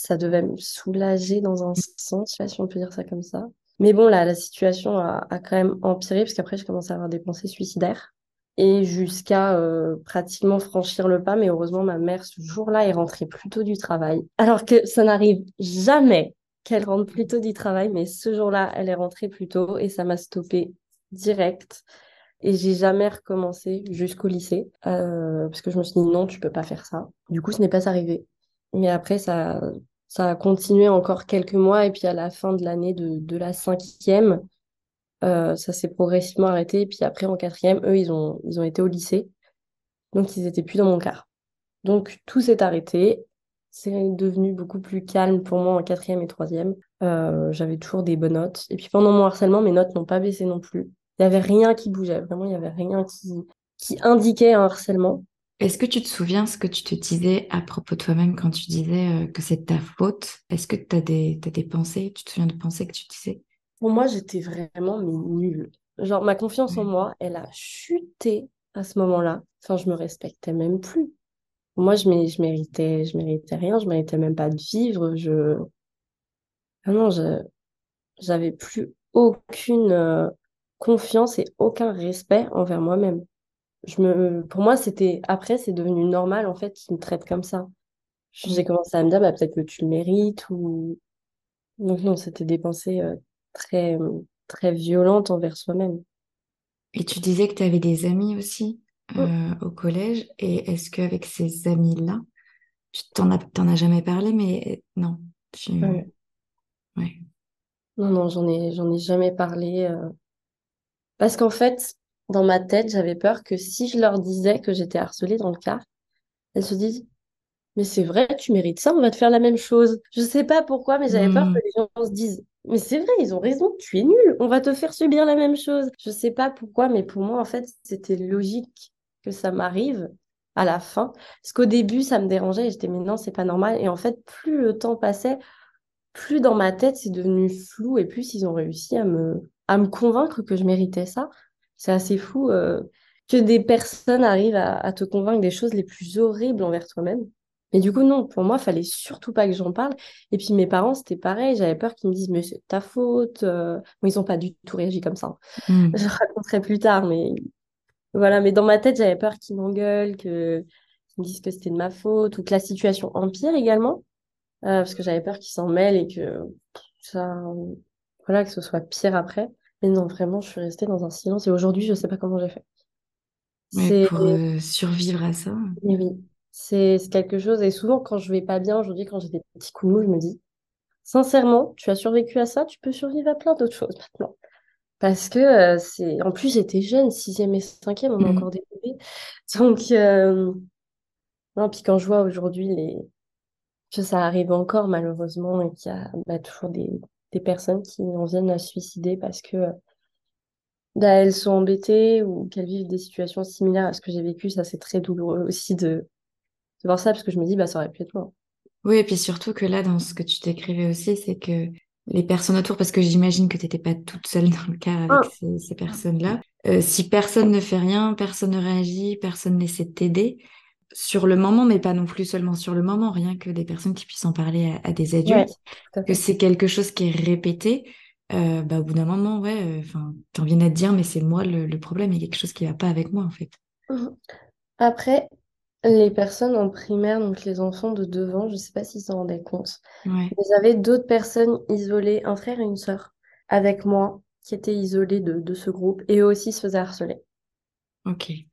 ça 0.00 0.16
devait 0.16 0.42
me 0.42 0.56
soulager 0.56 1.40
dans 1.40 1.68
un 1.68 1.74
sens, 1.96 2.38
si 2.46 2.60
on 2.60 2.66
peut 2.66 2.78
dire 2.78 2.92
ça 2.92 3.04
comme 3.04 3.22
ça. 3.22 3.46
Mais 3.78 3.92
bon, 3.92 4.08
là, 4.08 4.24
la 4.24 4.34
situation 4.34 4.98
a, 4.98 5.26
quand 5.30 5.56
même 5.56 5.78
empiré, 5.82 6.20
parce 6.20 6.34
qu'après, 6.34 6.56
je 6.56 6.64
commençais 6.64 6.92
à 6.92 6.94
avoir 6.94 7.08
des 7.08 7.18
pensées 7.18 7.48
suicidaires. 7.48 8.14
Et 8.56 8.84
jusqu'à 8.84 9.56
euh, 9.56 9.96
pratiquement 10.04 10.58
franchir 10.58 11.08
le 11.08 11.22
pas, 11.22 11.36
mais 11.36 11.48
heureusement, 11.48 11.82
ma 11.82 11.98
mère, 11.98 12.24
ce 12.24 12.42
jour-là, 12.42 12.86
est 12.86 12.92
rentrée 12.92 13.26
plus 13.26 13.48
tôt 13.48 13.62
du 13.62 13.78
travail. 13.78 14.20
Alors 14.36 14.66
que 14.66 14.84
ça 14.86 15.04
n'arrive 15.04 15.42
jamais 15.58 16.34
qu'elle 16.64 16.84
rentre 16.84 17.10
plus 17.10 17.26
tôt 17.26 17.40
du 17.40 17.54
travail, 17.54 17.88
mais 17.88 18.04
ce 18.04 18.34
jour-là, 18.34 18.70
elle 18.74 18.90
est 18.90 18.94
rentrée 18.94 19.28
plus 19.28 19.48
tôt 19.48 19.78
et 19.78 19.88
ça 19.88 20.04
m'a 20.04 20.18
stoppé 20.18 20.74
direct. 21.10 21.84
Et 22.42 22.54
j'ai 22.54 22.74
jamais 22.74 23.08
recommencé 23.08 23.82
jusqu'au 23.90 24.28
lycée, 24.28 24.70
euh, 24.86 25.48
parce 25.48 25.62
que 25.62 25.70
je 25.70 25.78
me 25.78 25.82
suis 25.82 26.00
dit 26.00 26.06
non, 26.06 26.26
tu 26.26 26.38
peux 26.38 26.50
pas 26.50 26.62
faire 26.62 26.84
ça. 26.84 27.08
Du 27.30 27.40
coup, 27.40 27.52
ce 27.52 27.62
n'est 27.62 27.68
pas 27.68 27.88
arrivé. 27.88 28.26
Mais 28.74 28.88
après, 28.88 29.18
ça, 29.18 29.60
ça 30.10 30.28
a 30.28 30.34
continué 30.34 30.88
encore 30.88 31.24
quelques 31.24 31.54
mois, 31.54 31.86
et 31.86 31.92
puis 31.92 32.08
à 32.08 32.12
la 32.12 32.30
fin 32.30 32.52
de 32.52 32.64
l'année 32.64 32.94
de, 32.94 33.20
de 33.20 33.36
la 33.36 33.52
cinquième, 33.52 34.42
euh, 35.22 35.54
ça 35.54 35.72
s'est 35.72 35.94
progressivement 35.94 36.48
arrêté. 36.48 36.80
Et 36.80 36.86
puis 36.86 36.98
après, 37.02 37.26
en 37.26 37.36
quatrième, 37.36 37.80
eux, 37.84 37.96
ils 37.96 38.10
ont, 38.10 38.40
ils 38.42 38.58
ont 38.58 38.64
été 38.64 38.82
au 38.82 38.88
lycée. 38.88 39.28
Donc, 40.12 40.36
ils 40.36 40.48
étaient 40.48 40.64
plus 40.64 40.78
dans 40.78 40.86
mon 40.86 40.98
quart. 40.98 41.28
Donc, 41.84 42.18
tout 42.26 42.40
s'est 42.40 42.60
arrêté. 42.60 43.24
C'est 43.70 44.10
devenu 44.16 44.52
beaucoup 44.52 44.80
plus 44.80 45.04
calme 45.04 45.44
pour 45.44 45.58
moi 45.58 45.74
en 45.74 45.82
quatrième 45.84 46.22
et 46.22 46.26
troisième. 46.26 46.74
Euh, 47.04 47.52
j'avais 47.52 47.76
toujours 47.76 48.02
des 48.02 48.16
bonnes 48.16 48.32
notes. 48.32 48.66
Et 48.68 48.76
puis 48.76 48.88
pendant 48.90 49.12
mon 49.12 49.24
harcèlement, 49.24 49.60
mes 49.60 49.70
notes 49.70 49.94
n'ont 49.94 50.04
pas 50.04 50.18
baissé 50.18 50.44
non 50.44 50.58
plus. 50.58 50.90
Il 51.18 51.22
n'y 51.22 51.26
avait 51.26 51.38
rien 51.38 51.74
qui 51.74 51.88
bougeait. 51.88 52.22
Vraiment, 52.22 52.46
il 52.46 52.48
n'y 52.48 52.56
avait 52.56 52.70
rien 52.70 53.04
qui, 53.04 53.46
qui 53.78 53.96
indiquait 54.02 54.54
un 54.54 54.64
harcèlement. 54.64 55.22
Est-ce 55.60 55.78
que 55.78 55.86
tu 55.86 56.02
te 56.02 56.08
souviens 56.08 56.44
ce 56.46 56.58
que 56.58 56.66
tu 56.66 56.82
te 56.82 56.94
disais 56.94 57.46
à 57.50 57.60
propos 57.60 57.94
de 57.94 58.00
toi-même 58.02 58.34
quand 58.34 58.50
tu 58.50 58.64
disais 58.70 59.24
euh, 59.24 59.26
que 59.28 59.42
c'est 59.42 59.66
ta 59.66 59.78
faute? 59.78 60.40
Est-ce 60.48 60.66
que 60.66 60.74
tu 60.76 60.96
as 60.96 61.00
des, 61.00 61.38
t'as 61.40 61.50
des 61.50 61.62
pensées? 61.64 62.12
Tu 62.16 62.24
te 62.24 62.30
souviens 62.30 62.46
de 62.48 62.54
pensées 62.58 62.86
que 62.86 62.92
tu 62.92 63.04
disais? 63.08 63.42
Pour 63.78 63.90
moi, 63.90 64.06
j'étais 64.06 64.40
vraiment 64.40 64.98
mais 65.00 65.12
nulle. 65.16 65.70
Genre, 65.98 66.22
ma 66.24 66.34
confiance 66.34 66.76
en 66.78 66.84
moi, 66.84 67.14
elle 67.20 67.36
a 67.36 67.48
chuté 67.52 68.48
à 68.74 68.84
ce 68.84 68.98
moment-là. 68.98 69.42
Enfin, 69.62 69.76
je 69.76 69.88
me 69.88 69.94
respectais 69.94 70.52
même 70.52 70.80
plus. 70.80 71.12
Moi, 71.76 71.96
je, 71.96 72.04
je 72.04 72.42
méritais, 72.42 73.04
je 73.06 73.16
méritais 73.18 73.56
rien, 73.56 73.78
je 73.80 73.86
méritais 73.86 74.18
même 74.18 74.36
pas 74.36 74.50
de 74.50 74.56
vivre. 74.58 75.16
Je... 75.16 75.58
Ah 76.84 76.92
non, 76.92 77.10
je, 77.10 77.42
j'avais 78.20 78.52
plus 78.52 78.94
aucune 79.14 79.92
euh, 79.92 80.30
confiance 80.78 81.38
et 81.40 81.46
aucun 81.58 81.92
respect 81.92 82.48
envers 82.52 82.80
moi-même. 82.82 83.24
Je 83.86 84.00
me, 84.02 84.46
pour 84.46 84.62
moi, 84.62 84.76
c'était, 84.76 85.20
après, 85.28 85.58
c'est 85.58 85.72
devenu 85.72 86.04
normal, 86.04 86.46
en 86.46 86.54
fait, 86.54 86.72
qu'ils 86.74 86.94
me 86.94 87.00
traitent 87.00 87.26
comme 87.26 87.42
ça. 87.42 87.68
J'ai 88.32 88.64
commencé 88.64 88.96
à 88.96 89.04
me 89.04 89.10
dire, 89.10 89.20
bah, 89.20 89.32
peut-être 89.32 89.54
que 89.54 89.60
tu 89.62 89.82
le 89.82 89.88
mérites 89.88 90.48
ou, 90.50 90.98
donc 91.78 92.00
non, 92.02 92.16
c'était 92.16 92.44
des 92.46 92.58
pensées 92.58 93.00
euh, 93.02 93.16
très, 93.54 93.98
très 94.48 94.72
violentes 94.72 95.30
envers 95.30 95.56
soi-même. 95.56 96.02
Et 96.94 97.04
tu 97.04 97.20
disais 97.20 97.48
que 97.48 97.54
tu 97.54 97.62
avais 97.62 97.78
des 97.80 98.06
amis 98.06 98.36
aussi 98.36 98.80
euh, 99.16 99.54
au 99.60 99.70
collège. 99.70 100.26
Et 100.38 100.70
est-ce 100.70 100.90
qu'avec 100.90 101.24
ces 101.24 101.68
amis-là, 101.68 102.20
tu 102.92 103.02
t'en 103.14 103.30
as, 103.32 103.38
t'en 103.38 103.68
as 103.68 103.76
jamais 103.76 104.02
parlé, 104.02 104.32
mais 104.32 104.82
non. 104.96 105.20
Tu... 105.52 105.72
Ouais. 105.80 106.10
Ouais. 106.96 107.20
Non, 107.98 108.10
non, 108.10 108.28
j'en 108.28 108.48
ai, 108.48 108.72
j'en 108.72 108.92
ai 108.92 108.98
jamais 108.98 109.30
parlé. 109.32 109.82
euh, 109.88 110.08
Parce 111.18 111.36
qu'en 111.36 111.50
fait, 111.50 111.94
dans 112.30 112.44
ma 112.44 112.60
tête, 112.60 112.90
j'avais 112.90 113.14
peur 113.16 113.44
que 113.44 113.56
si 113.56 113.88
je 113.88 113.98
leur 113.98 114.18
disais 114.20 114.60
que 114.60 114.72
j'étais 114.72 114.98
harcelée 114.98 115.36
dans 115.36 115.50
le 115.50 115.58
car, 115.58 115.80
elles 116.54 116.64
se 116.64 116.74
disent, 116.74 117.06
mais 117.76 117.84
c'est 117.84 118.04
vrai, 118.04 118.28
tu 118.38 118.52
mérites 118.52 118.80
ça, 118.80 118.94
on 118.94 119.00
va 119.00 119.10
te 119.10 119.16
faire 119.16 119.30
la 119.30 119.38
même 119.40 119.56
chose. 119.56 120.00
Je 120.12 120.20
sais 120.22 120.44
pas 120.44 120.62
pourquoi, 120.62 120.98
mais 120.98 121.08
j'avais 121.08 121.30
peur 121.30 121.46
Hmm. 121.46 121.54
que 121.54 121.60
les 121.64 121.70
gens 121.76 121.90
se 122.04 122.12
disent, 122.12 122.44
mais 122.66 122.78
c'est 122.78 122.98
vrai, 122.98 123.12
ils 123.20 123.34
ont 123.34 123.40
raison, 123.40 123.74
tu 123.78 123.98
es 123.98 124.02
nul, 124.04 124.36
on 124.40 124.48
va 124.48 124.60
te 124.60 124.74
faire 124.74 124.92
subir 124.92 125.24
la 125.24 125.36
même 125.36 125.56
chose. 125.56 125.90
Je 126.00 126.10
sais 126.10 126.32
pas 126.32 126.50
pourquoi, 126.50 126.88
mais 126.88 127.02
pour 127.04 127.22
moi, 127.22 127.40
en 127.40 127.44
fait, 127.44 127.66
c'était 127.84 128.16
logique 128.16 128.92
que 129.24 129.30
ça 129.30 129.52
m'arrive 129.52 130.10
à 130.56 130.64
la 130.64 130.80
fin. 130.80 131.12
Parce 131.42 131.52
qu'au 131.54 131.66
début, 131.66 132.02
ça 132.02 132.18
me 132.18 132.26
dérangeait 132.28 132.66
et 132.66 132.70
j'étais, 132.70 132.88
mais 132.88 133.00
non, 133.00 133.16
c'est 133.16 133.30
pas 133.32 133.44
normal. 133.44 133.78
Et 133.80 133.88
en 133.88 133.96
fait, 133.96 134.22
plus 134.26 134.58
le 134.60 134.78
temps 134.78 134.96
passait, 134.96 135.38
plus 136.12 136.40
dans 136.40 136.54
ma 136.54 136.72
tête, 136.72 136.96
c'est 136.96 137.10
devenu 137.10 137.48
flou 137.50 137.98
et 137.98 138.04
plus 138.06 138.34
ils 138.34 138.46
ont 138.46 138.54
réussi 138.54 138.96
à 138.96 139.04
me, 139.04 139.50
à 139.68 139.78
me 139.78 139.86
convaincre 139.88 140.42
que 140.42 140.56
je 140.56 140.64
méritais 140.64 141.06
ça. 141.06 141.30
C'est 141.80 141.92
assez 141.92 142.18
fou 142.18 142.50
euh, 142.50 142.82
que 143.28 143.38
des 143.38 143.60
personnes 143.64 144.22
arrivent 144.24 144.56
à, 144.56 144.76
à 144.78 144.92
te 144.92 145.04
convaincre 145.04 145.40
des 145.40 145.50
choses 145.50 145.72
les 145.74 145.84
plus 145.84 146.18
horribles 146.18 146.62
envers 146.62 146.86
toi-même. 146.86 147.26
Mais 147.72 147.80
du 147.80 147.92
coup, 147.92 148.02
non, 148.02 148.26
pour 148.26 148.44
moi, 148.44 148.58
fallait 148.58 148.82
surtout 148.82 149.32
pas 149.32 149.46
que 149.46 149.52
j'en 149.54 149.72
parle. 149.72 149.94
Et 150.32 150.36
puis 150.38 150.52
mes 150.54 150.66
parents, 150.66 150.94
c'était 150.94 151.16
pareil. 151.16 151.56
J'avais 151.56 151.76
peur 151.76 151.94
qu'ils 151.94 152.10
me 152.10 152.14
disent, 152.14 152.28
mais 152.28 152.42
c'est 152.42 152.62
ta 152.68 152.80
faute. 152.82 153.44
euh. 153.44 153.78
Bon, 154.02 154.08
ils 154.08 154.18
ont 154.18 154.24
pas 154.24 154.36
du 154.36 154.54
tout 154.66 154.76
réagi 154.76 155.00
comme 155.00 155.16
ça. 155.16 155.38
Hmm. 155.68 155.90
Je 155.94 156.08
raconterai 156.08 156.60
plus 156.60 156.80
tard, 156.80 157.06
mais 157.06 157.32
voilà. 158.14 158.40
Mais 158.40 158.52
dans 158.52 158.64
ma 158.64 158.78
tête, 158.78 158.96
j'avais 158.96 159.16
peur 159.16 159.38
qu'ils 159.38 159.56
m'engueulent, 159.56 160.16
que 160.16 160.60
qu'ils 161.08 161.22
me 161.22 161.24
disent 161.24 161.40
que 161.40 161.50
c'était 161.50 161.70
de 161.70 161.76
ma 161.76 161.90
faute 161.90 162.38
ou 162.38 162.44
que 162.44 162.52
la 162.52 162.60
situation 162.60 163.10
empire 163.16 163.54
également. 163.54 164.04
Euh, 164.64 164.80
parce 164.82 164.94
que 164.94 165.02
j'avais 165.02 165.22
peur 165.22 165.38
qu'ils 165.38 165.52
s'en 165.52 165.68
mêlent 165.68 165.96
et 165.96 166.06
que 166.06 166.40
ça, 167.00 167.42
voilà, 168.26 168.44
que 168.44 168.50
ce 168.50 168.60
soit 168.60 168.80
pire 168.80 169.16
après. 169.16 169.48
Mais 169.82 169.90
non, 169.90 170.06
vraiment, 170.06 170.40
je 170.40 170.48
suis 170.50 170.60
restée 170.60 170.86
dans 170.86 171.04
un 171.04 171.10
silence 171.10 171.46
et 171.46 171.50
aujourd'hui, 171.50 171.82
je 171.86 171.92
sais 171.94 172.08
pas 172.08 172.16
comment 172.16 172.38
j'ai 172.38 172.48
fait. 172.48 172.64
Ouais, 173.74 173.92
pour 173.92 174.20
euh, 174.20 174.58
survivre 174.60 175.22
à 175.24 175.32
ça. 175.32 175.56
oui, 175.82 176.22
C'est 176.50 176.98
quelque 177.10 177.38
chose, 177.38 177.62
et 177.62 177.70
souvent 177.70 178.00
quand 178.00 178.18
je 178.18 178.32
vais 178.32 178.42
pas 178.42 178.58
bien 178.58 178.78
aujourd'hui, 178.78 179.04
quand 179.06 179.20
j'ai 179.20 179.28
des 179.30 179.42
petits 179.54 179.72
coups 179.72 179.92
de 179.92 179.96
mou, 179.98 180.02
je 180.02 180.08
me 180.08 180.18
dis, 180.18 180.40
sincèrement, 181.04 181.74
tu 181.78 181.90
as 181.90 181.96
survécu 181.96 182.38
à 182.40 182.46
ça, 182.46 182.64
tu 182.66 182.78
peux 182.80 182.92
survivre 182.92 183.30
à 183.30 183.36
plein 183.36 183.54
d'autres 183.54 183.74
choses 183.76 183.96
maintenant. 183.98 184.36
Parce 185.00 185.28
que 185.30 185.38
euh, 185.40 185.78
c'est. 185.78 186.22
En 186.22 186.32
plus, 186.32 186.54
j'étais 186.54 186.82
jeune, 186.82 187.10
sixième 187.12 187.54
et 187.54 187.60
cinquième, 187.60 188.12
on 188.12 188.24
a 188.24 188.28
Mhm. 188.28 188.28
encore 188.28 188.50
des 188.50 188.62
bébés. 188.72 188.98
Donc, 189.58 189.80
euh, 189.92 190.52
non, 191.56 191.68
puis 191.70 191.82
quand 191.82 191.98
je 191.98 192.06
vois 192.06 192.22
aujourd'hui 192.22 192.68
les... 192.74 192.96
que 193.94 194.02
ça 194.02 194.24
arrive 194.26 194.52
encore 194.52 194.88
malheureusement 194.88 195.62
et 195.62 195.72
qu'il 195.74 195.92
y 195.92 195.94
a 195.94 196.10
bah, 196.26 196.38
toujours 196.38 196.70
des, 196.70 197.00
des 197.32 197.40
personnes 197.40 197.82
qui 197.82 198.02
en 198.02 198.24
viennent 198.24 198.50
à 198.50 198.58
se 198.58 198.68
suicider 198.68 199.16
parce 199.16 199.42
que 199.42 199.56
bah, 200.96 201.08
elles 201.08 201.32
sont 201.32 201.52
embêtées 201.52 202.22
ou 202.22 202.46
qu'elles 202.48 202.66
vivent 202.66 202.88
des 202.88 202.98
situations 202.98 203.44
similaires 203.44 203.86
à 203.86 203.92
ce 203.92 204.00
que 204.00 204.10
j'ai 204.10 204.22
vécu, 204.22 204.50
ça 204.50 204.64
c'est 204.64 204.78
très 204.78 205.00
douloureux 205.00 205.40
aussi 205.46 205.74
de, 205.74 205.86
de 205.86 206.06
voir 206.84 206.98
ça 206.98 207.12
parce 207.12 207.22
que 207.22 207.30
je 207.30 207.38
me 207.38 207.46
dis, 207.46 207.56
bah, 207.56 207.66
ça 207.66 207.78
aurait 207.78 207.90
pu 207.90 208.02
être 208.02 208.14
moi. 208.14 208.32
Oui, 208.84 208.96
et 208.96 209.04
puis 209.04 209.16
surtout 209.16 209.52
que 209.52 209.66
là, 209.66 209.82
dans 209.82 209.98
ce 209.98 210.14
que 210.14 210.22
tu 210.22 210.40
décrivais 210.40 210.88
aussi, 210.90 211.16
c'est 211.16 211.36
que 211.36 211.68
les 212.06 212.22
personnes 212.22 212.56
autour, 212.56 212.76
parce 212.76 212.92
que 212.92 213.02
j'imagine 213.02 213.48
que 213.48 213.58
tu 213.58 213.64
n'étais 213.66 213.78
pas 213.78 213.94
toute 213.94 214.26
seule 214.26 214.48
dans 214.50 214.66
le 214.72 214.78
cas 214.78 214.94
avec 214.94 215.10
Ah. 215.10 215.20
ces, 215.38 215.58
ces 215.58 215.74
personnes-là, 215.74 216.40
euh, 216.66 216.80
si 216.80 217.08
personne 217.08 217.50
ne 217.50 217.60
fait 217.60 217.78
rien, 217.78 218.14
personne 218.14 218.50
ne 218.52 218.58
réagit, 218.58 219.16
personne 219.20 219.58
n'essaie 219.58 219.84
de 219.84 219.92
t'aider, 219.92 220.38
sur 220.92 221.26
le 221.26 221.36
moment, 221.36 221.64
mais 221.64 221.78
pas 221.80 221.92
non 221.94 222.06
plus 222.06 222.24
seulement 222.24 222.54
sur 222.54 222.74
le 222.74 222.82
moment, 222.82 223.10
rien 223.12 223.36
que 223.36 223.50
des 223.50 223.64
personnes 223.64 223.94
qui 223.94 224.06
puissent 224.06 224.24
en 224.24 224.32
parler 224.32 224.72
à, 224.84 224.88
à 224.88 224.92
des 224.92 225.14
adultes, 225.14 225.58
que 226.06 226.14
c'est 226.14 226.36
quelque 226.36 226.66
chose 226.66 226.90
qui 226.92 227.08
est 227.08 227.12
répété, 227.12 227.92
euh, 228.32 228.62
bah, 228.62 228.80
au 228.80 228.84
bout 228.84 228.94
d'un 228.94 229.04
moment, 229.04 229.40
ouais, 229.40 229.76
enfin, 229.80 230.14
t'en 230.32 230.44
viens 230.44 230.60
à 230.60 230.68
te 230.70 230.74
dire, 230.74 230.92
mais 230.92 231.02
c'est 231.04 231.20
moi 231.22 231.44
le, 231.44 231.66
le 231.66 231.80
problème, 231.80 232.12
il 232.12 232.20
y 232.22 232.24
a 232.24 232.28
quelque 232.28 232.38
chose 232.40 232.52
qui 232.52 232.66
va 232.66 232.74
pas 232.74 232.88
avec 232.88 233.12
moi, 233.12 233.24
en 233.24 233.30
fait. 233.30 233.50
Mhm. 233.90 234.16
Après, 234.78 235.28
les 235.84 236.10
personnes 236.12 236.56
en 236.56 236.70
primaire, 236.70 237.20
donc 237.20 237.44
les 237.44 237.60
enfants 237.60 237.92
de 237.94 238.04
2 238.06 238.34
ans, 238.34 238.48
je 238.50 238.56
sais 238.56 238.72
pas 238.72 238.84
s'ils 238.84 239.02
s'en 239.02 239.16
rendaient 239.16 239.42
compte, 239.42 239.80
Ouais, 240.04 240.36
mais 240.38 240.44
j'avais 240.50 240.74
d'autres 240.76 241.06
personnes 241.06 241.60
isolées, 241.70 242.22
un 242.24 242.36
frère 242.36 242.60
et 242.60 242.64
une 242.64 242.76
sœur, 242.78 243.14
avec 243.48 243.84
moi, 243.86 244.22
qui 244.42 244.54
étaient 244.56 244.74
isolés 244.76 245.20
de, 245.20 245.40
de 245.40 245.54
ce 245.54 245.70
groupe, 245.70 246.02
et 246.08 246.20
eux 246.20 246.26
aussi 246.26 246.52
se 246.52 246.60
faisaient 246.62 246.78
harceler. 246.78 247.22
ok. 248.04 248.49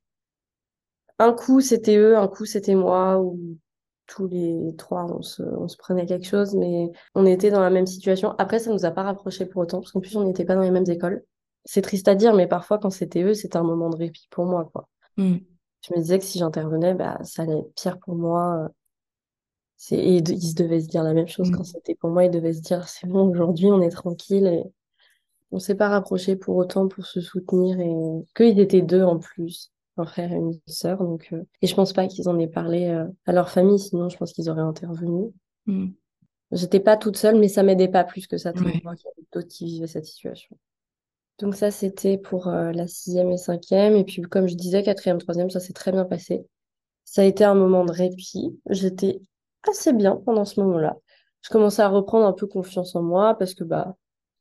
Un 1.20 1.34
coup, 1.34 1.62
c'était 1.62 1.98
eux, 1.98 2.18
un 2.18 2.28
coup, 2.28 2.46
c'était 2.46 2.76
moi, 2.76 3.20
ou 3.22 3.40
tous 4.08 4.28
les 4.28 4.76
trois, 4.78 5.06
on 5.06 5.22
se, 5.22 5.42
on 5.44 5.68
se 5.68 5.78
prenait 5.78 6.06
quelque 6.06 6.26
chose, 6.28 6.56
mais 6.56 6.92
on 7.16 7.26
était 7.26 7.52
dans 7.52 7.60
la 7.62 7.70
même 7.70 7.88
situation. 7.88 8.36
Après, 8.38 8.60
ça 8.60 8.72
nous 8.72 8.86
a 8.86 8.92
pas 8.92 9.04
rapprochés 9.04 9.46
pour 9.46 9.62
autant, 9.64 9.80
parce 9.82 9.92
qu'en 9.92 10.00
plus, 10.00 10.16
on 10.16 10.24
n'était 10.24 10.46
pas 10.46 10.56
dans 10.56 10.62
les 10.62 10.72
mêmes 10.72 10.90
écoles. 10.90 11.24
C'est 11.66 11.82
triste 11.82 12.08
à 12.08 12.16
dire, 12.16 12.34
mais 12.34 12.48
parfois, 12.48 12.78
quand 12.80 12.90
c'était 12.92 13.24
eux, 13.24 13.34
c'était 13.34 13.58
un 13.58 13.64
moment 13.64 13.90
de 13.90 13.98
répit 13.98 14.28
pour 14.32 14.46
moi, 14.46 14.70
quoi. 14.74 14.88
Hmm. 15.18 15.38
Je 15.82 15.94
me 15.94 16.00
disais 16.00 16.20
que 16.20 16.26
si 16.26 16.40
j'intervenais, 16.40 16.94
bah, 16.94 17.18
ça 17.24 17.44
allait 17.44 17.60
être 17.60 17.74
pire 17.76 18.00
pour 18.00 18.16
moi. 18.16 18.70
Et 19.92 20.22
de- 20.22 20.34
ils 20.34 20.50
se 20.50 20.56
devaient 20.56 20.82
se 20.82 20.88
dire 20.88 21.04
la 21.04 21.14
même 21.14 21.28
chose 21.28 21.50
Mm. 21.52 21.56
quand 21.58 21.64
c'était 21.64 21.96
pour 21.96 22.10
moi. 22.10 22.26
Ils 22.26 22.32
devaient 22.32 22.54
se 22.54 22.62
dire, 22.62 22.88
c'est 22.88 23.08
bon, 23.08 23.30
aujourd'hui, 23.30 23.68
on 23.68 23.82
est 23.82 23.90
tranquille. 23.90 24.48
Et 24.48 24.64
on 25.52 25.60
s'est 25.60 25.76
pas 25.76 25.90
rapprochés 25.90 26.36
pour 26.36 26.56
autant 26.58 26.88
pour 26.88 27.06
se 27.06 27.22
soutenir. 27.22 27.80
Et 27.80 27.94
qu'ils 28.36 28.60
étaient 28.60 28.82
deux 28.82 29.04
en 29.04 29.20
plus, 29.20 29.72
un 30.00 30.06
frère 30.06 30.32
et 30.32 30.36
une 30.36 30.54
sœur. 30.68 31.00
Donc, 31.00 31.30
euh, 31.34 31.44
Et 31.62 31.68
je 31.68 31.76
pense 31.76 31.94
pas 31.94 32.08
qu'ils 32.08 32.30
en 32.30 32.40
aient 32.40 32.48
parlé 32.48 32.86
euh, 32.88 33.06
à 33.26 33.34
leur 33.34 33.50
famille, 33.50 33.80
sinon 33.80 34.10
je 34.10 34.18
pense 34.18 34.34
qu'ils 34.34 34.50
auraient 34.50 34.62
intervenu. 34.62 35.32
Hmm. 35.66 35.90
J'étais 36.52 36.80
pas 36.80 36.96
toute 36.98 37.18
seule, 37.18 37.38
mais 37.40 37.50
ça 37.50 37.64
m'aidait 37.64 37.90
pas 37.90 38.04
plus 38.04 38.28
que 38.28 38.38
ça 38.38 38.54
Ouais. 38.54 38.72
qu'il 38.74 38.84
y 38.84 38.88
avait 38.88 39.28
d'autres 39.34 39.48
qui 39.48 39.66
vivaient 39.66 39.88
cette 39.88 40.06
situation. 40.06 40.58
Donc 41.40 41.56
ça, 41.56 41.72
c'était 41.72 42.18
pour 42.18 42.48
euh, 42.48 42.72
la 42.72 42.88
sixième 42.88 43.32
et 43.32 43.38
cinquième. 43.38 43.96
Et 43.96 44.04
puis, 44.04 44.22
comme 44.24 44.48
je 44.48 44.56
disais, 44.56 44.84
quatrième, 44.84 45.20
troisième, 45.20 45.50
ça 45.50 45.60
s'est 45.60 45.74
très 45.74 45.92
bien 45.92 46.06
passé. 46.06 46.46
Ça 47.06 47.22
a 47.24 47.26
été 47.26 47.44
un 47.44 47.56
moment 47.56 47.86
de 47.86 47.92
répit. 47.92 48.60
J'étais 48.70 49.22
assez 49.70 49.94
bien 49.94 50.18
pendant 50.18 50.46
ce 50.46 50.60
moment-là. 50.62 50.98
Je 51.42 51.50
commençais 51.50 51.82
à 51.84 51.90
reprendre 51.90 52.26
un 52.26 52.34
peu 52.34 52.48
confiance 52.48 52.96
en 52.96 53.04
moi 53.04 53.36
parce 53.38 53.54
que 53.56 53.64
bah 53.64 53.96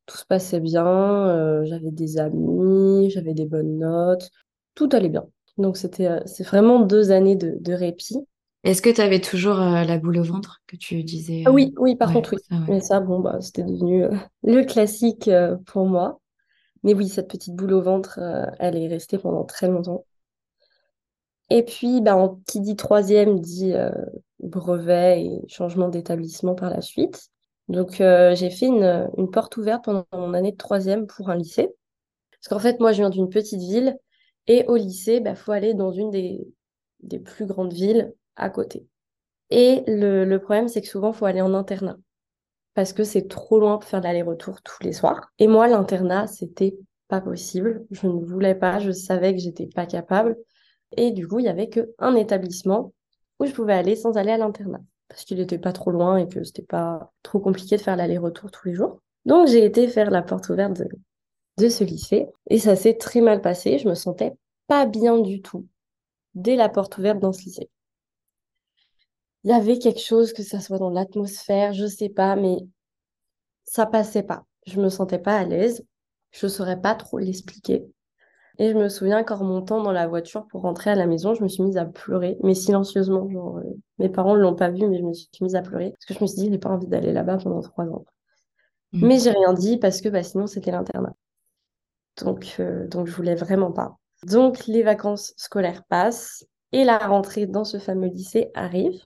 tout 0.07 0.17
se 0.17 0.25
passait 0.25 0.59
bien. 0.61 0.85
euh, 1.29 1.65
j'avais 1.65 1.91
des 1.91 2.17
amis, 2.19 3.09
j'avais 3.11 3.33
des 3.33 3.45
bonnes 3.45 3.79
notes, 3.79 4.29
tout 4.75 4.89
allait 4.93 5.09
bien. 5.09 5.27
Donc 5.57 5.77
c'était 5.77 6.07
euh, 6.07 6.19
c'est 6.25 6.43
vraiment 6.45 6.79
deux 6.81 7.11
années 7.11 7.35
de, 7.35 7.57
de 7.59 7.73
répit. 7.73 8.17
Est-ce 8.63 8.81
que 8.83 8.89
tu 8.91 9.01
avais 9.01 9.19
toujours 9.21 9.59
euh, 9.59 9.83
la 9.83 9.97
boule 9.97 10.17
au 10.19 10.23
ventre 10.23 10.61
que 10.67 10.75
tu 10.75 11.03
disais 11.03 11.45
Ah 11.45 11.51
euh, 11.51 11.51
oui, 11.51 11.73
oui, 11.77 11.95
par 11.95 12.11
Ouais, 12.11 12.13
contre 12.13 12.35
oui. 12.35 12.39
ça, 12.49 12.55
ouais. 12.59 12.67
Mais 12.67 12.79
ça, 12.81 12.99
bon 12.99 13.19
bah 13.19 13.39
c'était 13.41 13.63
devenu 13.63 14.03
euh, 14.05 14.09
le 14.43 14.63
classique 14.63 15.29
pour 15.65 15.85
moi. 15.87 16.19
Mais 16.83 16.93
oui, 16.95 17.09
cette 17.09 17.29
petite 17.29 17.55
boule 17.55 17.73
au 17.73 17.81
ventre, 17.81 18.19
elle 18.59 18.77
est 18.77 18.87
restée 18.87 19.17
pendant 19.19 19.45
très 19.45 19.67
longtemps. 19.69 20.05
Et 21.49 21.63
puis, 21.63 22.01
bah, 22.01 22.35
qui 22.47 22.59
dit 22.61 22.75
troisième 22.75 23.39
dit 23.39 23.73
brevet 24.39 25.23
et 25.25 25.41
changement 25.47 25.89
d'établissement 25.89 26.55
par 26.55 26.69
la 26.69 26.81
suite. 26.81 27.29
Donc, 27.69 27.93
j'ai 27.97 28.49
fait 28.49 28.67
une, 28.67 29.09
une 29.17 29.29
porte 29.31 29.57
ouverte 29.57 29.85
pendant 29.85 30.05
mon 30.13 30.33
année 30.33 30.51
de 30.51 30.57
troisième 30.57 31.07
pour 31.07 31.29
un 31.29 31.35
lycée. 31.35 31.69
Parce 32.31 32.49
qu'en 32.49 32.59
fait, 32.59 32.79
moi, 32.79 32.93
je 32.93 32.99
viens 33.01 33.09
d'une 33.11 33.29
petite 33.29 33.61
ville 33.61 33.97
et 34.47 34.65
au 34.67 34.75
lycée, 34.75 35.19
bah, 35.19 35.35
faut 35.35 35.51
aller 35.51 35.73
dans 35.73 35.91
une 35.91 36.11
des, 36.11 36.47
plus 37.19 37.45
grandes 37.45 37.73
villes 37.73 38.13
à 38.35 38.49
côté. 38.49 38.87
Et 39.49 39.83
le, 39.87 40.25
le 40.25 40.39
problème, 40.39 40.67
c'est 40.67 40.81
que 40.81 40.87
souvent, 40.87 41.13
faut 41.13 41.25
aller 41.25 41.41
en 41.41 41.53
internat 41.53 41.97
parce 42.77 42.93
que 42.93 43.03
c'est 43.03 43.27
trop 43.27 43.59
loin 43.59 43.79
pour 43.79 43.89
faire 43.89 44.01
l'aller-retour 44.01 44.61
tous 44.61 44.83
les 44.83 44.93
soirs. 44.93 45.31
Et 45.39 45.47
moi, 45.47 45.67
l'internat, 45.67 46.27
c'était 46.27 46.77
pas 47.07 47.21
possible. 47.21 47.87
Je 47.89 48.05
ne 48.05 48.23
voulais 48.23 48.53
pas, 48.53 48.77
je 48.77 48.91
savais 48.91 49.33
que 49.33 49.41
j'étais 49.41 49.65
pas 49.65 49.87
capable. 49.87 50.37
Et 50.95 51.09
du 51.09 51.27
coup, 51.27 51.39
il 51.39 51.45
y 51.45 51.49
avait 51.49 51.69
qu'un 51.69 52.13
établissement 52.13 52.93
où 53.39 53.47
je 53.47 53.51
pouvais 53.51 53.73
aller 53.73 53.95
sans 53.95 54.15
aller 54.15 54.29
à 54.29 54.37
l'internat. 54.37 54.81
Parce 55.07 55.25
qu'il 55.25 55.39
n'était 55.39 55.57
pas 55.57 55.73
trop 55.73 55.89
loin 55.89 56.17
et 56.17 56.27
que 56.27 56.43
c'était 56.43 56.61
pas 56.61 57.11
trop 57.23 57.39
compliqué 57.39 57.77
de 57.77 57.81
faire 57.81 57.95
l'aller-retour 57.95 58.51
tous 58.51 58.67
les 58.67 58.75
jours. 58.75 59.01
Donc, 59.25 59.47
j'ai 59.47 59.65
été 59.65 59.87
faire 59.87 60.11
la 60.11 60.21
porte 60.21 60.47
ouverte 60.49 60.77
de, 60.77 60.87
de 61.57 61.69
ce 61.69 61.83
lycée. 61.83 62.27
Et 62.49 62.59
ça 62.59 62.75
s'est 62.75 62.97
très 62.97 63.21
mal 63.21 63.41
passé. 63.41 63.79
Je 63.79 63.87
me 63.87 63.95
sentais 63.95 64.33
pas 64.67 64.85
bien 64.85 65.19
du 65.19 65.41
tout 65.41 65.65
dès 66.35 66.55
la 66.55 66.69
porte 66.69 66.97
ouverte 66.97 67.19
dans 67.19 67.33
ce 67.33 67.43
lycée. 67.43 67.69
Il 69.43 69.51
y 69.51 69.53
avait 69.53 69.79
quelque 69.79 70.01
chose, 70.01 70.33
que 70.33 70.43
ça 70.43 70.59
soit 70.59 70.77
dans 70.77 70.89
l'atmosphère, 70.89 71.73
je 71.73 71.85
sais 71.85 72.09
pas, 72.09 72.35
mais 72.35 72.57
ça 73.63 73.85
passait 73.85 74.23
pas. 74.23 74.45
Je 74.65 74.79
me 74.81 74.89
sentais 74.89 75.19
pas 75.19 75.37
à 75.37 75.45
l'aise. 75.45 75.85
Je 76.31 76.47
saurais 76.47 76.81
pas 76.81 76.95
trop 76.95 77.17
l'expliquer. 77.19 77.85
Et 78.59 78.71
je 78.71 78.77
me 78.77 78.89
souviens 78.89 79.23
qu'en 79.23 79.37
remontant 79.37 79.81
dans 79.81 79.91
la 79.91 80.07
voiture 80.07 80.47
pour 80.47 80.61
rentrer 80.61 80.89
à 80.89 80.95
la 80.95 81.05
maison, 81.05 81.35
je 81.35 81.43
me 81.43 81.47
suis 81.47 81.63
mise 81.63 81.77
à 81.77 81.85
pleurer, 81.85 82.37
mais 82.43 82.55
silencieusement. 82.55 83.29
Genre, 83.29 83.59
euh, 83.59 83.77
mes 83.99 84.09
parents 84.09 84.35
ne 84.35 84.41
l'ont 84.41 84.55
pas 84.55 84.69
vu, 84.71 84.87
mais 84.87 84.97
je 84.97 85.03
me 85.03 85.13
suis 85.13 85.29
mise 85.41 85.55
à 85.55 85.61
pleurer. 85.61 85.91
Parce 85.91 86.05
que 86.05 86.13
je 86.15 86.19
me 86.21 86.27
suis 86.27 86.41
dit, 86.41 86.49
j'ai 86.51 86.57
pas 86.57 86.69
envie 86.69 86.87
d'aller 86.87 87.13
là-bas 87.13 87.37
pendant 87.37 87.61
trois 87.61 87.85
ans. 87.85 88.05
Mm. 88.93 89.07
Mais 89.07 89.19
j'ai 89.19 89.31
rien 89.31 89.53
dit 89.53 89.77
parce 89.77 90.01
que 90.01 90.09
bah, 90.09 90.23
sinon, 90.23 90.47
c'était 90.47 90.71
l'internat. 90.71 91.13
Donc, 92.21 92.55
euh, 92.59 92.87
donc, 92.87 93.07
je 93.07 93.13
voulais 93.13 93.35
vraiment 93.35 93.71
pas. 93.71 93.97
Donc, 94.23 94.65
les 94.67 94.83
vacances 94.83 95.33
scolaires 95.37 95.83
passent 95.85 96.45
et 96.71 96.83
la 96.83 96.97
rentrée 96.97 97.45
dans 97.47 97.63
ce 97.63 97.77
fameux 97.77 98.07
lycée 98.07 98.49
arrive. 98.53 98.99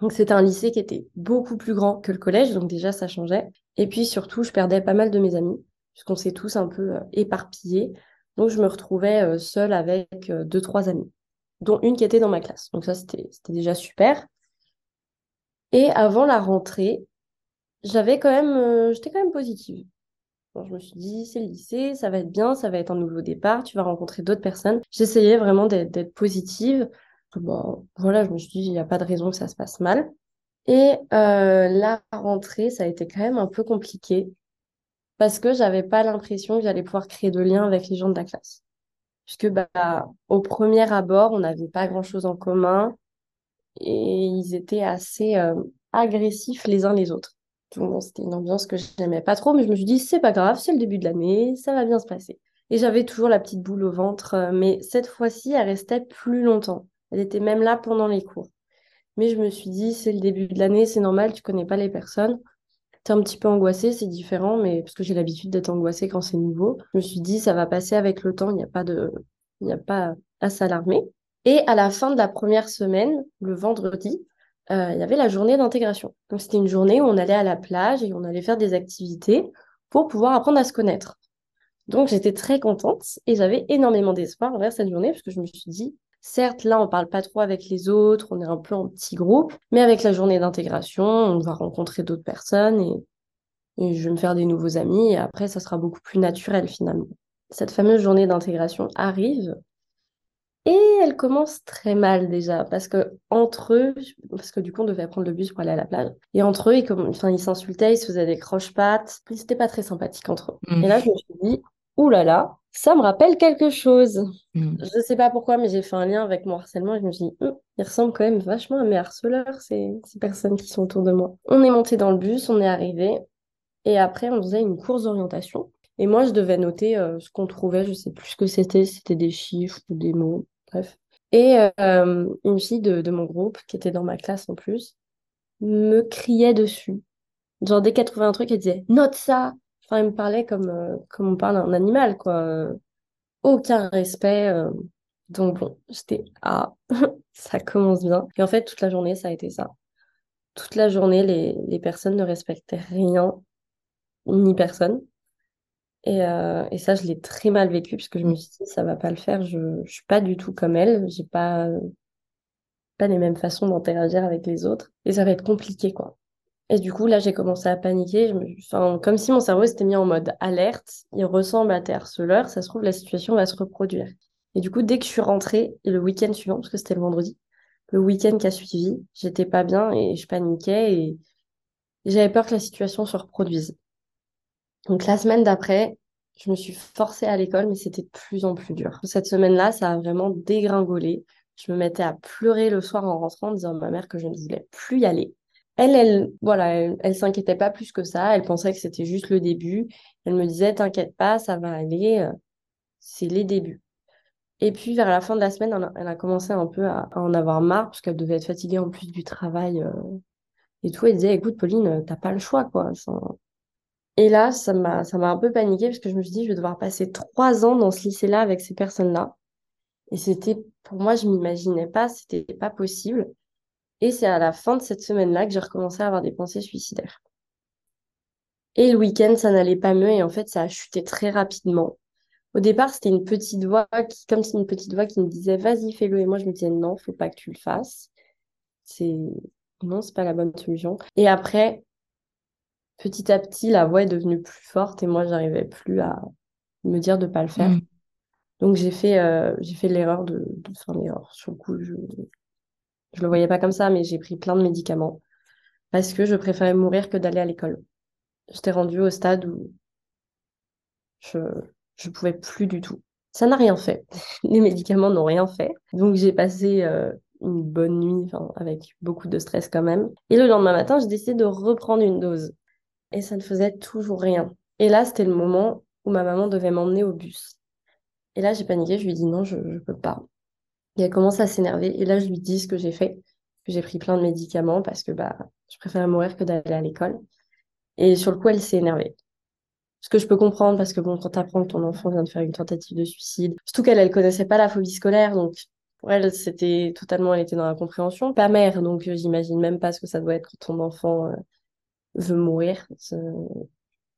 Donc, 0.00 0.12
c'était 0.12 0.32
un 0.32 0.42
lycée 0.42 0.72
qui 0.72 0.78
était 0.78 1.06
beaucoup 1.14 1.56
plus 1.56 1.74
grand 1.74 2.00
que 2.00 2.12
le 2.12 2.18
collège, 2.18 2.52
donc 2.52 2.68
déjà, 2.68 2.92
ça 2.92 3.08
changeait. 3.08 3.48
Et 3.76 3.86
puis, 3.86 4.04
surtout, 4.04 4.42
je 4.42 4.52
perdais 4.52 4.80
pas 4.80 4.94
mal 4.94 5.10
de 5.10 5.18
mes 5.18 5.34
amis, 5.36 5.64
puisqu'on 5.92 6.16
s'est 6.16 6.32
tous 6.32 6.56
un 6.56 6.68
peu 6.68 6.96
euh, 6.96 7.00
éparpillés. 7.12 7.92
Donc, 8.36 8.50
je 8.50 8.60
me 8.60 8.66
retrouvais 8.66 9.22
euh, 9.22 9.38
seule 9.38 9.72
avec 9.72 10.28
euh, 10.28 10.44
deux, 10.44 10.60
trois 10.60 10.88
amis, 10.88 11.10
dont 11.62 11.80
une 11.80 11.96
qui 11.96 12.04
était 12.04 12.20
dans 12.20 12.28
ma 12.28 12.40
classe. 12.40 12.70
Donc, 12.72 12.84
ça, 12.84 12.94
c'était 12.94 13.28
déjà 13.48 13.74
super. 13.74 14.26
Et 15.72 15.90
avant 15.90 16.26
la 16.26 16.40
rentrée, 16.40 17.06
j'avais 17.82 18.18
quand 18.18 18.30
même, 18.30 18.92
j'étais 18.92 19.10
quand 19.10 19.22
même 19.22 19.32
positive. 19.32 19.86
Je 20.64 20.72
me 20.72 20.78
suis 20.78 20.96
dit, 20.96 21.26
c'est 21.26 21.40
le 21.40 21.46
lycée, 21.46 21.94
ça 21.94 22.10
va 22.10 22.18
être 22.18 22.30
bien, 22.30 22.54
ça 22.54 22.70
va 22.70 22.78
être 22.78 22.90
un 22.90 22.96
nouveau 22.96 23.20
départ, 23.20 23.62
tu 23.62 23.76
vas 23.76 23.82
rencontrer 23.82 24.22
d'autres 24.22 24.40
personnes. 24.40 24.80
J'essayais 24.90 25.36
vraiment 25.36 25.66
d'être 25.66 26.14
positive. 26.14 26.88
Voilà, 27.98 28.24
je 28.24 28.30
me 28.30 28.38
suis 28.38 28.48
dit, 28.48 28.66
il 28.66 28.72
n'y 28.72 28.78
a 28.78 28.84
pas 28.84 28.98
de 28.98 29.04
raison 29.04 29.30
que 29.30 29.36
ça 29.36 29.48
se 29.48 29.56
passe 29.56 29.80
mal. 29.80 30.10
Et 30.66 30.94
euh, 31.12 31.68
la 31.68 32.02
rentrée, 32.12 32.70
ça 32.70 32.84
a 32.84 32.86
été 32.86 33.06
quand 33.06 33.20
même 33.20 33.38
un 33.38 33.46
peu 33.46 33.62
compliqué 33.62 34.32
parce 35.18 35.38
que 35.38 35.54
j'avais 35.54 35.82
pas 35.82 36.02
l'impression 36.02 36.58
que 36.58 36.64
j'allais 36.64 36.82
pouvoir 36.82 37.06
créer 37.08 37.30
de 37.30 37.40
liens 37.40 37.64
avec 37.64 37.88
les 37.88 37.96
gens 37.96 38.08
de 38.08 38.16
la 38.16 38.24
classe. 38.24 38.62
Puisque 39.26 39.48
bah, 39.48 40.08
au 40.28 40.40
premier 40.40 40.90
abord, 40.92 41.32
on 41.32 41.40
n'avait 41.40 41.68
pas 41.68 41.88
grand-chose 41.88 42.26
en 42.26 42.36
commun 42.36 42.96
et 43.80 44.26
ils 44.26 44.54
étaient 44.54 44.82
assez 44.82 45.36
euh, 45.36 45.54
agressifs 45.92 46.66
les 46.66 46.84
uns 46.84 46.94
les 46.94 47.10
autres. 47.10 47.35
C'était 47.72 48.22
une 48.22 48.34
ambiance 48.34 48.66
que 48.66 48.76
je 48.76 48.86
n'aimais 48.98 49.20
pas 49.20 49.36
trop, 49.36 49.52
mais 49.52 49.64
je 49.64 49.68
me 49.68 49.76
suis 49.76 49.84
dit, 49.84 49.98
c'est 49.98 50.20
pas 50.20 50.32
grave, 50.32 50.58
c'est 50.58 50.72
le 50.72 50.78
début 50.78 50.98
de 50.98 51.04
l'année, 51.04 51.56
ça 51.56 51.74
va 51.74 51.84
bien 51.84 51.98
se 51.98 52.06
passer. 52.06 52.38
Et 52.70 52.78
j'avais 52.78 53.04
toujours 53.04 53.28
la 53.28 53.38
petite 53.38 53.62
boule 53.62 53.84
au 53.84 53.92
ventre, 53.92 54.34
euh, 54.34 54.52
mais 54.52 54.80
cette 54.82 55.06
fois-ci, 55.06 55.52
elle 55.52 55.66
restait 55.66 56.00
plus 56.00 56.42
longtemps. 56.42 56.86
Elle 57.10 57.20
était 57.20 57.40
même 57.40 57.62
là 57.62 57.76
pendant 57.76 58.08
les 58.08 58.22
cours. 58.22 58.48
Mais 59.16 59.28
je 59.28 59.36
me 59.36 59.50
suis 59.50 59.70
dit, 59.70 59.92
c'est 59.92 60.12
le 60.12 60.20
début 60.20 60.48
de 60.48 60.58
l'année, 60.58 60.86
c'est 60.86 61.00
normal, 61.00 61.32
tu 61.32 61.42
connais 61.42 61.64
pas 61.64 61.76
les 61.76 61.88
personnes. 61.88 62.40
T'es 63.04 63.12
un 63.12 63.22
petit 63.22 63.38
peu 63.38 63.48
angoissée, 63.48 63.92
c'est 63.92 64.08
différent, 64.08 64.56
mais 64.58 64.82
parce 64.82 64.94
que 64.94 65.04
j'ai 65.04 65.14
l'habitude 65.14 65.50
d'être 65.50 65.70
angoissée 65.70 66.08
quand 66.08 66.20
c'est 66.20 66.36
nouveau. 66.36 66.78
Je 66.92 66.98
me 66.98 67.02
suis 67.02 67.20
dit, 67.20 67.38
ça 67.38 67.52
va 67.54 67.66
passer 67.66 67.94
avec 67.94 68.22
le 68.24 68.34
temps, 68.34 68.50
il 68.50 68.56
n'y 68.56 68.64
a 68.64 68.68
pas 68.68 68.84
de, 68.84 69.12
il 69.60 69.68
n'y 69.68 69.72
a 69.72 69.78
pas 69.78 70.14
à 70.40 70.50
s'alarmer. 70.50 71.02
Et 71.44 71.60
à 71.68 71.76
la 71.76 71.90
fin 71.90 72.10
de 72.10 72.16
la 72.16 72.26
première 72.26 72.68
semaine, 72.68 73.24
le 73.40 73.54
vendredi, 73.54 74.26
il 74.70 74.98
y 74.98 75.02
avait 75.02 75.16
la 75.16 75.28
journée 75.28 75.56
d'intégration. 75.56 76.14
C'était 76.38 76.56
une 76.56 76.66
journée 76.66 77.00
où 77.00 77.04
on 77.04 77.16
allait 77.16 77.34
à 77.34 77.42
la 77.42 77.56
plage 77.56 78.02
et 78.02 78.12
on 78.12 78.24
allait 78.24 78.42
faire 78.42 78.56
des 78.56 78.74
activités 78.74 79.44
pour 79.90 80.08
pouvoir 80.08 80.32
apprendre 80.32 80.58
à 80.58 80.64
se 80.64 80.72
connaître. 80.72 81.16
Donc 81.88 82.08
j'étais 82.08 82.32
très 82.32 82.58
contente 82.58 83.18
et 83.26 83.36
j'avais 83.36 83.64
énormément 83.68 84.12
d'espoir 84.12 84.52
envers 84.52 84.72
cette 84.72 84.90
journée 84.90 85.12
parce 85.12 85.22
que 85.22 85.30
je 85.30 85.40
me 85.40 85.46
suis 85.46 85.70
dit, 85.70 85.96
certes 86.20 86.64
là 86.64 86.80
on 86.80 86.88
parle 86.88 87.08
pas 87.08 87.22
trop 87.22 87.40
avec 87.40 87.68
les 87.68 87.88
autres, 87.88 88.28
on 88.30 88.40
est 88.40 88.46
un 88.46 88.56
peu 88.56 88.74
en 88.74 88.88
petit 88.88 89.14
groupe, 89.14 89.54
mais 89.70 89.80
avec 89.80 90.02
la 90.02 90.12
journée 90.12 90.40
d'intégration, 90.40 91.04
on 91.04 91.38
va 91.38 91.54
rencontrer 91.54 92.02
d'autres 92.02 92.24
personnes 92.24 92.80
et, 92.80 93.84
et 93.84 93.94
je 93.94 94.04
vais 94.04 94.10
me 94.10 94.16
faire 94.16 94.34
des 94.34 94.46
nouveaux 94.46 94.76
amis 94.76 95.12
et 95.12 95.16
après 95.16 95.46
ça 95.46 95.60
sera 95.60 95.78
beaucoup 95.78 96.00
plus 96.02 96.18
naturel 96.18 96.66
finalement. 96.66 97.06
Cette 97.50 97.70
fameuse 97.70 98.00
journée 98.00 98.26
d'intégration 98.26 98.88
arrive 98.96 99.54
et 100.66 100.98
elle 101.00 101.16
commence 101.16 101.64
très 101.64 101.94
mal 101.94 102.28
déjà, 102.28 102.64
parce 102.64 102.88
que 102.88 103.16
entre 103.30 103.72
eux, 103.72 103.94
parce 104.30 104.50
que 104.50 104.58
du 104.58 104.72
coup 104.72 104.82
on 104.82 104.84
devait 104.84 105.06
prendre 105.06 105.28
le 105.28 105.32
bus 105.32 105.52
pour 105.52 105.60
aller 105.60 105.70
à 105.70 105.76
la 105.76 105.86
plage, 105.86 106.10
et 106.34 106.42
entre 106.42 106.70
eux, 106.70 106.76
ils, 106.76 106.92
enfin, 106.92 107.30
ils 107.30 107.38
s'insultaient, 107.38 107.94
ils 107.94 107.98
se 107.98 108.06
faisaient 108.06 108.26
des 108.26 108.38
croche-pattes, 108.38 109.20
c'était 109.30 109.54
pas 109.54 109.68
très 109.68 109.82
sympathique 109.82 110.28
entre 110.28 110.52
eux. 110.52 110.76
Et 110.82 110.88
là, 110.88 110.98
je 110.98 111.08
me 111.08 111.16
suis 111.16 111.34
dit, 111.40 111.62
oulala, 111.96 112.24
là 112.24 112.32
là, 112.32 112.56
ça 112.72 112.96
me 112.96 113.00
rappelle 113.00 113.38
quelque 113.38 113.70
chose. 113.70 114.28
Mm. 114.54 114.76
Je 114.80 115.00
sais 115.00 115.16
pas 115.16 115.30
pourquoi, 115.30 115.56
mais 115.56 115.68
j'ai 115.68 115.82
fait 115.82 115.96
un 115.96 116.04
lien 116.04 116.24
avec 116.24 116.44
mon 116.46 116.56
harcèlement, 116.56 116.96
et 116.96 117.00
je 117.00 117.06
me 117.06 117.12
suis 117.12 117.26
dit, 117.26 117.36
hum, 117.40 117.54
ils 117.78 117.84
ressemblent 117.84 118.12
quand 118.12 118.24
même 118.24 118.40
vachement 118.40 118.80
à 118.80 118.84
mes 118.84 118.96
harceleurs, 118.96 119.60
ces, 119.60 119.92
ces 120.04 120.18
personnes 120.18 120.56
qui 120.56 120.66
sont 120.66 120.82
autour 120.82 121.02
de 121.02 121.12
moi. 121.12 121.36
On 121.46 121.62
est 121.62 121.70
monté 121.70 121.96
dans 121.96 122.10
le 122.10 122.18
bus, 122.18 122.50
on 122.50 122.60
est 122.60 122.66
arrivé, 122.66 123.16
et 123.84 123.98
après 123.98 124.30
on 124.30 124.42
faisait 124.42 124.62
une 124.62 124.78
course 124.78 125.04
d'orientation. 125.04 125.70
Et 125.98 126.06
moi, 126.06 126.24
je 126.24 126.32
devais 126.32 126.58
noter 126.58 126.96
euh, 126.98 127.18
ce 127.20 127.30
qu'on 127.30 127.46
trouvait, 127.46 127.84
je 127.84 127.92
sais 127.92 128.10
plus 128.10 128.30
ce 128.30 128.36
que 128.36 128.46
c'était, 128.46 128.84
c'était 128.84 129.14
des 129.14 129.30
chiffres 129.30 129.80
ou 129.88 129.94
des 129.94 130.12
mots 130.12 130.44
bref. 130.70 130.98
Et 131.32 131.58
euh, 131.80 132.28
une 132.44 132.60
fille 132.60 132.80
de, 132.80 133.10
mon 133.10 133.24
groupe, 133.24 133.58
qui 133.66 133.76
était 133.76 133.90
dans 133.90 134.04
ma 134.04 134.16
classe 134.16 134.48
en 134.48 134.54
plus, 134.54 134.96
me 135.60 136.02
criait 136.02 136.54
dessus. 136.54 137.02
Genre, 137.62 137.82
dès 137.82 137.92
qu'elle 137.92 138.06
trouvait 138.06 138.26
un 138.26 138.32
truc, 138.32 138.50
elle 138.50 138.58
disait 138.58 138.84
«Note 138.88 139.14
ça!» 139.14 139.54
Enfin, 139.84 139.98
elle 139.98 140.06
me 140.06 140.14
parlait 140.14 140.46
comme, 140.46 140.68
euh, 140.68 140.96
comme 141.08 141.28
on 141.32 141.36
parle 141.36 141.56
d'un 141.56 141.72
animal, 141.72 142.16
quoi. 142.18 142.68
Aucun 143.42 143.88
respect. 143.88 144.48
Euh. 144.48 144.70
Donc 145.28 145.58
bon, 145.60 145.78
j'étais 145.88 146.24
«Ah, 146.42 146.74
ça 147.32 147.60
commence 147.60 148.04
bien!» 148.04 148.26
Et 148.36 148.42
en 148.42 148.46
fait, 148.46 148.64
toute 148.64 148.80
la 148.80 148.90
journée, 148.90 149.14
ça 149.16 149.28
a 149.28 149.32
été 149.32 149.50
ça. 149.50 149.70
Toute 150.54 150.74
la 150.76 150.88
journée, 150.88 151.22
les, 151.24 151.56
les 151.68 151.78
personnes 151.80 152.16
ne 152.16 152.24
respectaient 152.24 152.76
rien, 152.76 153.34
ni 154.26 154.54
personne. 154.54 155.00
Et, 156.06 156.22
euh, 156.22 156.66
et, 156.70 156.78
ça, 156.78 156.94
je 156.94 157.02
l'ai 157.02 157.20
très 157.20 157.50
mal 157.50 157.68
vécu 157.68 157.96
parce 157.96 158.08
que 158.08 158.18
je 158.18 158.24
me 158.24 158.34
suis 158.36 158.50
dit, 158.60 158.66
ça 158.66 158.84
va 158.84 158.96
pas 158.96 159.10
le 159.10 159.16
faire. 159.16 159.42
Je, 159.42 159.82
je 159.84 159.92
suis 159.92 160.04
pas 160.06 160.20
du 160.20 160.36
tout 160.36 160.52
comme 160.52 160.76
elle. 160.76 161.08
J'ai 161.10 161.24
pas, 161.24 161.68
pas 162.96 163.08
les 163.08 163.18
mêmes 163.18 163.36
façons 163.36 163.68
d'interagir 163.68 164.24
avec 164.24 164.46
les 164.46 164.66
autres. 164.66 164.92
Et 165.04 165.12
ça 165.12 165.24
va 165.24 165.32
être 165.32 165.44
compliqué, 165.44 165.92
quoi. 165.92 166.16
Et 166.68 166.78
du 166.80 166.92
coup, 166.92 167.06
là, 167.06 167.18
j'ai 167.18 167.32
commencé 167.32 167.68
à 167.68 167.76
paniquer. 167.76 168.28
Je 168.28 168.34
me... 168.34 168.46
enfin, 168.58 169.00
comme 169.02 169.18
si 169.18 169.32
mon 169.32 169.40
cerveau 169.40 169.66
s'était 169.66 169.84
mis 169.84 169.96
en 169.96 170.06
mode 170.06 170.34
alerte. 170.40 171.04
Il 171.16 171.24
ressemble 171.24 171.72
à 171.72 171.80
tes 171.80 171.92
harceleurs. 171.92 172.48
Ça 172.48 172.62
se 172.62 172.68
trouve, 172.68 172.82
la 172.82 172.92
situation 172.92 173.34
va 173.34 173.46
se 173.46 173.56
reproduire. 173.56 174.08
Et 174.54 174.60
du 174.60 174.70
coup, 174.70 174.82
dès 174.82 174.98
que 174.98 175.04
je 175.04 175.10
suis 175.10 175.20
rentrée, 175.20 175.76
et 175.84 175.90
le 175.90 176.00
week-end 176.00 176.32
suivant, 176.32 176.56
parce 176.56 176.70
que 176.70 176.78
c'était 176.78 176.94
le 176.94 177.00
vendredi, 177.02 177.36
le 177.90 178.00
week-end 178.00 178.38
qui 178.38 178.46
a 178.46 178.50
suivi, 178.50 178.96
j'étais 179.14 179.44
pas 179.44 179.64
bien 179.64 179.92
et 179.92 180.16
je 180.16 180.26
paniquais 180.26 180.94
et 180.94 181.18
j'avais 182.04 182.30
peur 182.30 182.46
que 182.46 182.52
la 182.52 182.60
situation 182.60 183.06
se 183.06 183.16
reproduise. 183.16 183.76
Donc 184.88 185.06
la 185.06 185.18
semaine 185.18 185.42
d'après, 185.42 185.96
je 186.38 186.50
me 186.50 186.56
suis 186.56 186.72
forcée 186.72 187.26
à 187.26 187.36
l'école, 187.36 187.66
mais 187.66 187.74
c'était 187.74 188.02
de 188.02 188.08
plus 188.08 188.44
en 188.44 188.54
plus 188.54 188.74
dur. 188.74 189.00
Cette 189.02 189.26
semaine-là, 189.26 189.72
ça 189.72 189.92
a 189.92 189.96
vraiment 189.96 190.30
dégringolé. 190.30 191.24
Je 191.56 191.72
me 191.72 191.76
mettais 191.76 192.02
à 192.02 192.12
pleurer 192.12 192.70
le 192.70 192.80
soir 192.80 193.04
en 193.04 193.18
rentrant 193.18 193.48
en 193.48 193.52
disant 193.52 193.74
à 193.74 193.78
ma 193.78 193.90
mère 193.90 194.08
que 194.08 194.18
je 194.18 194.26
ne 194.26 194.36
voulais 194.36 194.66
plus 194.70 195.00
y 195.00 195.06
aller. 195.06 195.34
Elle, 195.76 195.94
elle, 195.94 196.32
voilà, 196.42 196.72
elle, 197.00 197.14
s'inquiétait 197.14 197.54
pas 197.54 197.70
plus 197.70 197.92
que 197.92 198.04
ça. 198.04 198.34
Elle 198.34 198.42
pensait 198.42 198.72
que 198.72 198.78
c'était 198.78 199.04
juste 199.04 199.30
le 199.30 199.40
début. 199.40 199.88
Elle 200.24 200.34
me 200.34 200.46
disait, 200.46 200.74
t'inquiète 200.74 201.14
pas, 201.16 201.38
ça 201.38 201.58
va 201.58 201.72
aller. 201.72 202.18
Euh, 202.20 202.32
c'est 203.00 203.26
les 203.26 203.44
débuts. 203.44 203.82
Et 204.60 204.72
puis, 204.72 204.94
vers 204.94 205.08
la 205.08 205.20
fin 205.20 205.34
de 205.34 205.40
la 205.40 205.50
semaine, 205.50 205.90
elle 205.96 206.08
a, 206.08 206.14
commencé 206.14 206.52
un 206.52 206.66
peu 206.66 206.86
à, 206.86 207.08
en 207.14 207.34
avoir 207.34 207.60
marre 207.60 207.86
parce 207.86 208.00
qu'elle 208.00 208.16
devait 208.16 208.36
être 208.36 208.46
fatiguée 208.46 208.78
en 208.78 208.88
plus 208.88 209.10
du 209.10 209.22
travail 209.22 209.82
euh, 209.82 209.90
et 210.82 210.90
tout. 210.90 211.06
Elle 211.06 211.14
disait, 211.16 211.34
écoute, 211.34 211.58
Pauline, 211.58 212.04
t'as 212.06 212.16
pas 212.16 212.32
le 212.32 212.38
choix, 212.38 212.64
quoi. 212.64 212.92
Et 214.16 214.28
là, 214.28 214.50
ça 214.52 214.72
m'a, 214.72 215.04
ça 215.04 215.18
m'a 215.18 215.30
un 215.30 215.36
peu 215.36 215.52
paniqué 215.52 215.88
parce 215.88 215.98
que 215.98 216.08
je 216.08 216.14
me 216.14 216.22
suis 216.22 216.32
dit, 216.32 216.44
je 216.44 216.48
vais 216.48 216.54
devoir 216.54 216.78
passer 216.78 217.12
trois 217.12 217.64
ans 217.66 217.76
dans 217.76 217.90
ce 217.90 218.04
lycée-là 218.04 218.40
avec 218.40 218.60
ces 218.60 218.74
personnes-là. 218.74 219.36
Et 220.10 220.16
c'était, 220.16 220.56
pour 220.82 220.98
moi, 220.98 221.16
je 221.16 221.26
m'imaginais 221.26 221.86
pas, 221.86 222.08
c'était 222.08 222.44
pas 222.54 222.70
possible. 222.70 223.30
Et 224.00 224.12
c'est 224.12 224.26
à 224.26 224.38
la 224.38 224.52
fin 224.52 224.76
de 224.76 224.82
cette 224.82 225.02
semaine-là 225.02 225.46
que 225.46 225.52
j'ai 225.52 225.60
recommencé 225.60 226.02
à 226.02 226.06
avoir 226.06 226.22
des 226.22 226.32
pensées 226.32 226.60
suicidaires. 226.60 227.22
Et 228.76 228.92
le 228.92 228.98
week-end, 228.98 229.34
ça 229.36 229.50
n'allait 229.50 229.76
pas 229.76 229.94
mieux 229.94 230.10
et 230.10 230.22
en 230.22 230.28
fait, 230.28 230.48
ça 230.48 230.62
a 230.62 230.68
chuté 230.68 231.02
très 231.02 231.30
rapidement. 231.30 231.96
Au 232.54 232.60
départ, 232.60 232.90
c'était 232.90 233.08
une 233.08 233.24
petite 233.24 233.64
voix 233.64 233.88
qui, 234.08 234.26
comme 234.26 234.42
c'est 234.42 234.58
une 234.58 234.66
petite 234.66 234.94
voix 234.94 235.06
qui 235.06 235.20
me 235.20 235.28
disait, 235.28 235.56
vas-y, 235.56 235.92
fais-le. 235.92 236.20
Et 236.20 236.26
moi, 236.26 236.38
je 236.38 236.44
me 236.44 236.52
disais, 236.52 236.70
non, 236.70 236.96
faut 236.96 237.12
pas 237.12 237.30
que 237.30 237.36
tu 237.36 237.50
le 237.50 237.58
fasses. 237.58 238.10
C'est, 238.84 239.14
non, 239.82 240.02
c'est 240.02 240.14
pas 240.14 240.24
la 240.24 240.34
bonne 240.34 240.56
solution. 240.56 240.98
Et 241.16 241.26
après, 241.26 241.84
petit 242.98 243.30
à 243.30 243.38
petit, 243.38 243.70
la 243.70 243.86
voix 243.86 244.02
est 244.02 244.06
devenue 244.06 244.42
plus 244.42 244.62
forte 244.62 245.02
et 245.02 245.06
moi, 245.06 245.24
j'arrivais 245.24 245.64
plus 245.64 246.00
à 246.00 246.20
me 246.84 246.98
dire 246.98 247.18
de 247.18 247.26
pas 247.26 247.42
le 247.42 247.48
faire. 247.48 247.70
Mm. 247.70 247.80
Donc, 248.60 248.76
j'ai 248.76 248.90
fait, 248.90 249.18
euh, 249.18 249.54
j'ai 249.60 249.74
fait 249.74 249.88
l'erreur 249.88 250.24
de, 250.24 250.44
de 250.46 250.72
faire 250.76 250.94
l'erreur. 250.94 251.28
Sur 251.34 251.52
le 251.52 251.58
coup, 251.58 251.78
je, 251.78 251.94
je 253.12 253.22
le 253.22 253.28
voyais 253.28 253.48
pas 253.48 253.58
comme 253.58 253.72
ça, 253.72 253.90
mais 253.90 254.04
j'ai 254.04 254.18
pris 254.18 254.36
plein 254.36 254.56
de 254.56 254.62
médicaments 254.62 255.20
parce 255.90 256.12
que 256.12 256.24
je 256.24 256.36
préférais 256.36 256.74
mourir 256.74 257.08
que 257.08 257.16
d'aller 257.16 257.40
à 257.40 257.44
l'école. 257.44 257.82
J'étais 258.52 258.70
rendue 258.70 259.00
au 259.00 259.10
stade 259.10 259.44
où 259.46 259.72
je, 261.20 261.38
je 261.96 262.10
pouvais 262.10 262.32
plus 262.32 262.66
du 262.66 262.80
tout. 262.80 263.00
Ça 263.32 263.46
n'a 263.46 263.56
rien 263.56 263.76
fait. 263.76 264.04
Les 264.44 264.60
médicaments 264.60 265.10
n'ont 265.10 265.24
rien 265.24 265.46
fait. 265.46 265.72
Donc, 265.92 266.14
j'ai 266.14 266.32
passé 266.32 266.82
euh, 266.82 267.12
une 267.40 267.62
bonne 267.62 268.00
nuit, 268.00 268.30
avec 268.56 268.94
beaucoup 269.02 269.28
de 269.28 269.38
stress 269.38 269.68
quand 269.68 269.82
même. 269.82 270.10
Et 270.30 270.36
le 270.36 270.46
lendemain 270.46 270.72
matin, 270.72 270.98
j'ai 270.98 271.06
décidé 271.06 271.34
de 271.34 271.44
reprendre 271.44 272.02
une 272.02 272.20
dose 272.20 272.52
et 273.12 273.22
ça 273.22 273.36
ne 273.36 273.42
faisait 273.42 273.76
toujours 273.76 274.20
rien. 274.20 274.54
Et 274.78 274.88
là, 274.88 275.04
c'était 275.04 275.24
le 275.24 275.34
moment 275.34 275.84
où 276.04 276.10
ma 276.10 276.22
maman 276.22 276.48
devait 276.48 276.70
m'emmener 276.70 277.04
au 277.04 277.12
bus. 277.12 277.56
Et 278.34 278.42
là, 278.42 278.52
j'ai 278.52 278.64
paniqué, 278.64 278.98
je 278.98 279.04
lui 279.04 279.12
ai 279.12 279.14
dit 279.14 279.24
non, 279.24 279.44
je 279.44 279.56
ne 279.56 279.78
peux 279.78 279.96
pas. 279.96 280.22
Et 280.96 281.02
elle 281.02 281.10
commence 281.10 281.40
à 281.40 281.46
s'énerver. 281.46 282.00
Et 282.00 282.04
là, 282.04 282.18
je 282.18 282.26
lui 282.26 282.38
dis 282.40 282.60
ce 282.60 282.68
que 282.68 282.76
j'ai 282.76 282.92
fait. 282.92 283.18
Que 283.64 283.72
j'ai 283.72 283.82
pris 283.82 283.98
plein 283.98 284.16
de 284.16 284.22
médicaments 284.22 284.82
parce 284.82 285.02
que 285.02 285.12
bah, 285.12 285.36
je 285.68 285.78
préfère 285.78 286.06
mourir 286.06 286.36
que 286.36 286.44
d'aller 286.44 286.72
à 286.72 286.80
l'école. 286.80 287.18
Et 287.96 288.16
sur 288.16 288.30
le 288.30 288.38
coup, 288.38 288.48
elle 288.48 288.60
s'est 288.60 288.76
énervée. 288.76 289.16
Ce 290.00 290.08
que 290.08 290.18
je 290.18 290.26
peux 290.26 290.36
comprendre 290.36 290.76
parce 290.76 290.92
que 290.92 291.00
bon, 291.00 291.18
quand 291.18 291.36
apprends 291.36 291.62
que 291.62 291.68
ton 291.68 291.82
enfant 291.82 292.10
vient 292.10 292.22
de 292.22 292.28
faire 292.28 292.42
une 292.42 292.52
tentative 292.52 292.96
de 292.96 293.04
suicide, 293.04 293.56
surtout 293.64 293.82
qu'elle, 293.82 293.98
elle 293.98 294.10
connaissait 294.10 294.44
pas 294.44 294.58
la 294.58 294.68
phobie 294.68 294.90
scolaire, 294.90 295.34
donc 295.34 295.56
pour 295.98 296.12
elle, 296.12 296.32
c'était 296.32 296.92
totalement, 296.94 297.34
elle 297.34 297.40
était 297.40 297.56
dans 297.56 297.66
la 297.66 297.74
compréhension. 297.74 298.32
Pas 298.32 298.48
mère, 298.48 298.82
donc 298.82 299.02
j'imagine 299.02 299.58
même 299.58 299.80
pas 299.80 299.92
ce 299.92 300.00
que 300.00 300.06
ça 300.06 300.20
doit 300.20 300.34
être 300.34 300.48
quand 300.48 300.74
ton 300.74 300.80
enfant 300.80 301.26
euh, 301.26 301.36
veut 302.16 302.36
mourir. 302.36 302.86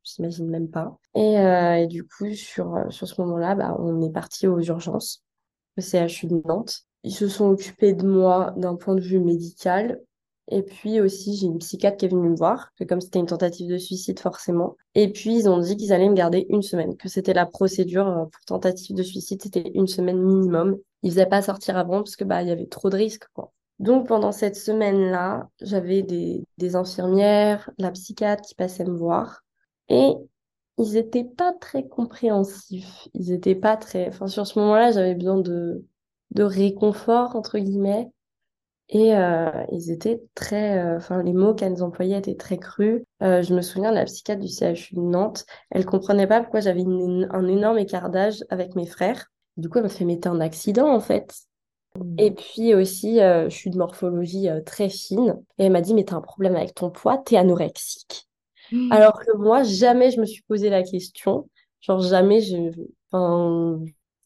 J'imagine 0.05 0.49
même 0.49 0.69
pas. 0.69 0.97
Et, 1.15 1.39
euh, 1.39 1.75
et, 1.77 1.87
du 1.87 2.05
coup, 2.05 2.33
sur, 2.33 2.87
sur 2.91 3.07
ce 3.07 3.21
moment-là, 3.21 3.55
bah, 3.55 3.77
on 3.79 4.01
est 4.03 4.13
parti 4.13 4.47
aux 4.47 4.61
urgences, 4.61 5.23
au 5.77 5.83
CHU 5.83 6.27
de 6.27 6.41
Nantes. 6.47 6.85
Ils 7.05 7.13
se 7.13 7.29
sont 7.29 7.49
occupés 7.51 7.93
de 7.93 8.07
moi 8.07 8.55
d'un 8.57 8.77
point 8.77 8.95
de 8.95 9.01
vue 9.01 9.21
médical. 9.21 10.01
Et 10.51 10.63
puis 10.63 11.01
aussi, 11.01 11.37
j'ai 11.37 11.47
une 11.47 11.59
psychiatre 11.59 11.99
qui 11.99 12.07
est 12.07 12.09
venue 12.09 12.31
me 12.31 12.37
voir, 12.37 12.73
que 12.79 12.85
comme 12.85 13.03
c'était 13.03 13.19
une 13.19 13.27
tentative 13.27 13.71
de 13.71 13.77
suicide, 13.77 14.19
forcément. 14.19 14.77
Et 14.95 15.13
puis, 15.13 15.37
ils 15.37 15.49
ont 15.49 15.59
dit 15.59 15.77
qu'ils 15.77 15.93
allaient 15.93 16.09
me 16.09 16.15
garder 16.15 16.47
une 16.49 16.63
semaine, 16.63 16.97
que 16.97 17.09
c'était 17.09 17.35
la 17.35 17.45
procédure 17.45 18.09
euh, 18.09 18.25
pour 18.25 18.45
tentative 18.47 18.97
de 18.97 19.03
suicide, 19.03 19.43
c'était 19.43 19.71
une 19.75 19.87
semaine 19.87 20.19
minimum. 20.23 20.79
Ils 21.03 21.11
faisaient 21.11 21.27
pas 21.27 21.43
sortir 21.43 21.77
avant 21.77 21.99
parce 21.99 22.17
que 22.17 22.25
bah 22.25 22.43
y 22.43 22.51
avait 22.51 22.67
trop 22.67 22.89
de 22.89 22.97
risques. 22.97 23.27
Donc 23.79 24.09
pendant 24.09 24.33
cette 24.33 24.57
semaine-là, 24.57 25.49
j'avais 25.61 26.03
des, 26.03 26.77
infirmières, 26.77 27.71
la 27.79 27.91
psychiatre 27.93 28.43
qui 28.43 28.55
passait 28.55 28.85
me 28.85 28.97
voir 28.97 29.45
et 29.89 30.15
ils 30.79 30.97
étaient 30.97 31.25
pas 31.25 31.53
très 31.53 31.87
compréhensifs. 31.87 33.09
Ils 33.15 33.33
étaient 33.33 33.55
pas 33.55 33.77
très. 33.77 34.09
Enfin 34.09 34.27
sur 34.27 34.47
ce 34.47 34.59
moment-là, 34.59 34.93
j'avais 34.93 35.15
besoin 35.15 35.39
de 35.39 35.85
de 36.33 36.43
réconfort 36.43 37.37
entre 37.37 37.59
guillemets 37.59 38.11
et 38.91 39.15
euh, 39.15 39.51
ils 39.73 39.91
étaient 39.91 40.23
très. 40.35 40.79
Euh, 40.79 40.97
enfin 40.97 41.23
les 41.23 41.33
mots 41.33 41.55
qu'elles 41.55 41.83
employaient 41.83 42.19
étaient 42.19 42.37
très 42.37 42.59
crus. 42.59 43.03
Euh, 43.23 43.43
je 43.43 43.55
me 43.55 43.61
souviens 43.63 43.91
de 43.91 43.97
la 43.97 44.05
psychiatre 44.05 44.41
du 44.41 44.49
CHU 44.49 44.95
de 44.95 45.01
Nantes. 45.01 45.45
Elle 45.71 45.85
comprenait 45.87 46.27
pas 46.27 46.41
pourquoi 46.41 46.61
j'avais 46.61 46.85
un 46.85 47.47
énorme 47.49 47.79
écart 47.79 48.11
d'âge 48.11 48.45
avec 48.51 48.75
mes 48.77 48.87
frères. 48.87 49.27
Du 49.57 49.69
coup, 49.69 49.79
elle 49.79 49.85
m'a 49.85 49.91
fait 49.91 50.05
mettre 50.05 50.29
un 50.29 50.41
accident 50.41 50.89
en 50.89 51.01
fait. 51.01 51.48
Et 52.19 52.31
puis 52.31 52.75
aussi, 52.75 53.21
euh, 53.21 53.49
je 53.49 53.55
suis 53.55 53.71
de 53.71 53.79
morphologie 53.79 54.49
euh, 54.49 54.61
très 54.61 54.89
fine. 54.89 55.41
Et 55.59 55.65
elle 55.65 55.73
m'a 55.73 55.81
dit, 55.81 55.95
mais 55.95 56.05
t'as 56.05 56.17
un 56.17 56.21
problème 56.21 56.57
avec 56.57 56.75
ton 56.75 56.91
poids, 56.91 57.19
t'es 57.19 57.37
anorexique. 57.37 58.29
Mmh. 58.73 58.93
Alors 58.93 59.19
que 59.21 59.37
moi, 59.37 59.63
jamais 59.63 60.11
je 60.11 60.21
me 60.21 60.27
suis 60.27 60.43
posé 60.43 60.71
la 60.71 60.83
question. 60.83 61.49
Genre, 61.81 62.01
jamais 62.01 62.41
je... 62.41 62.71
Enfin, 63.11 63.81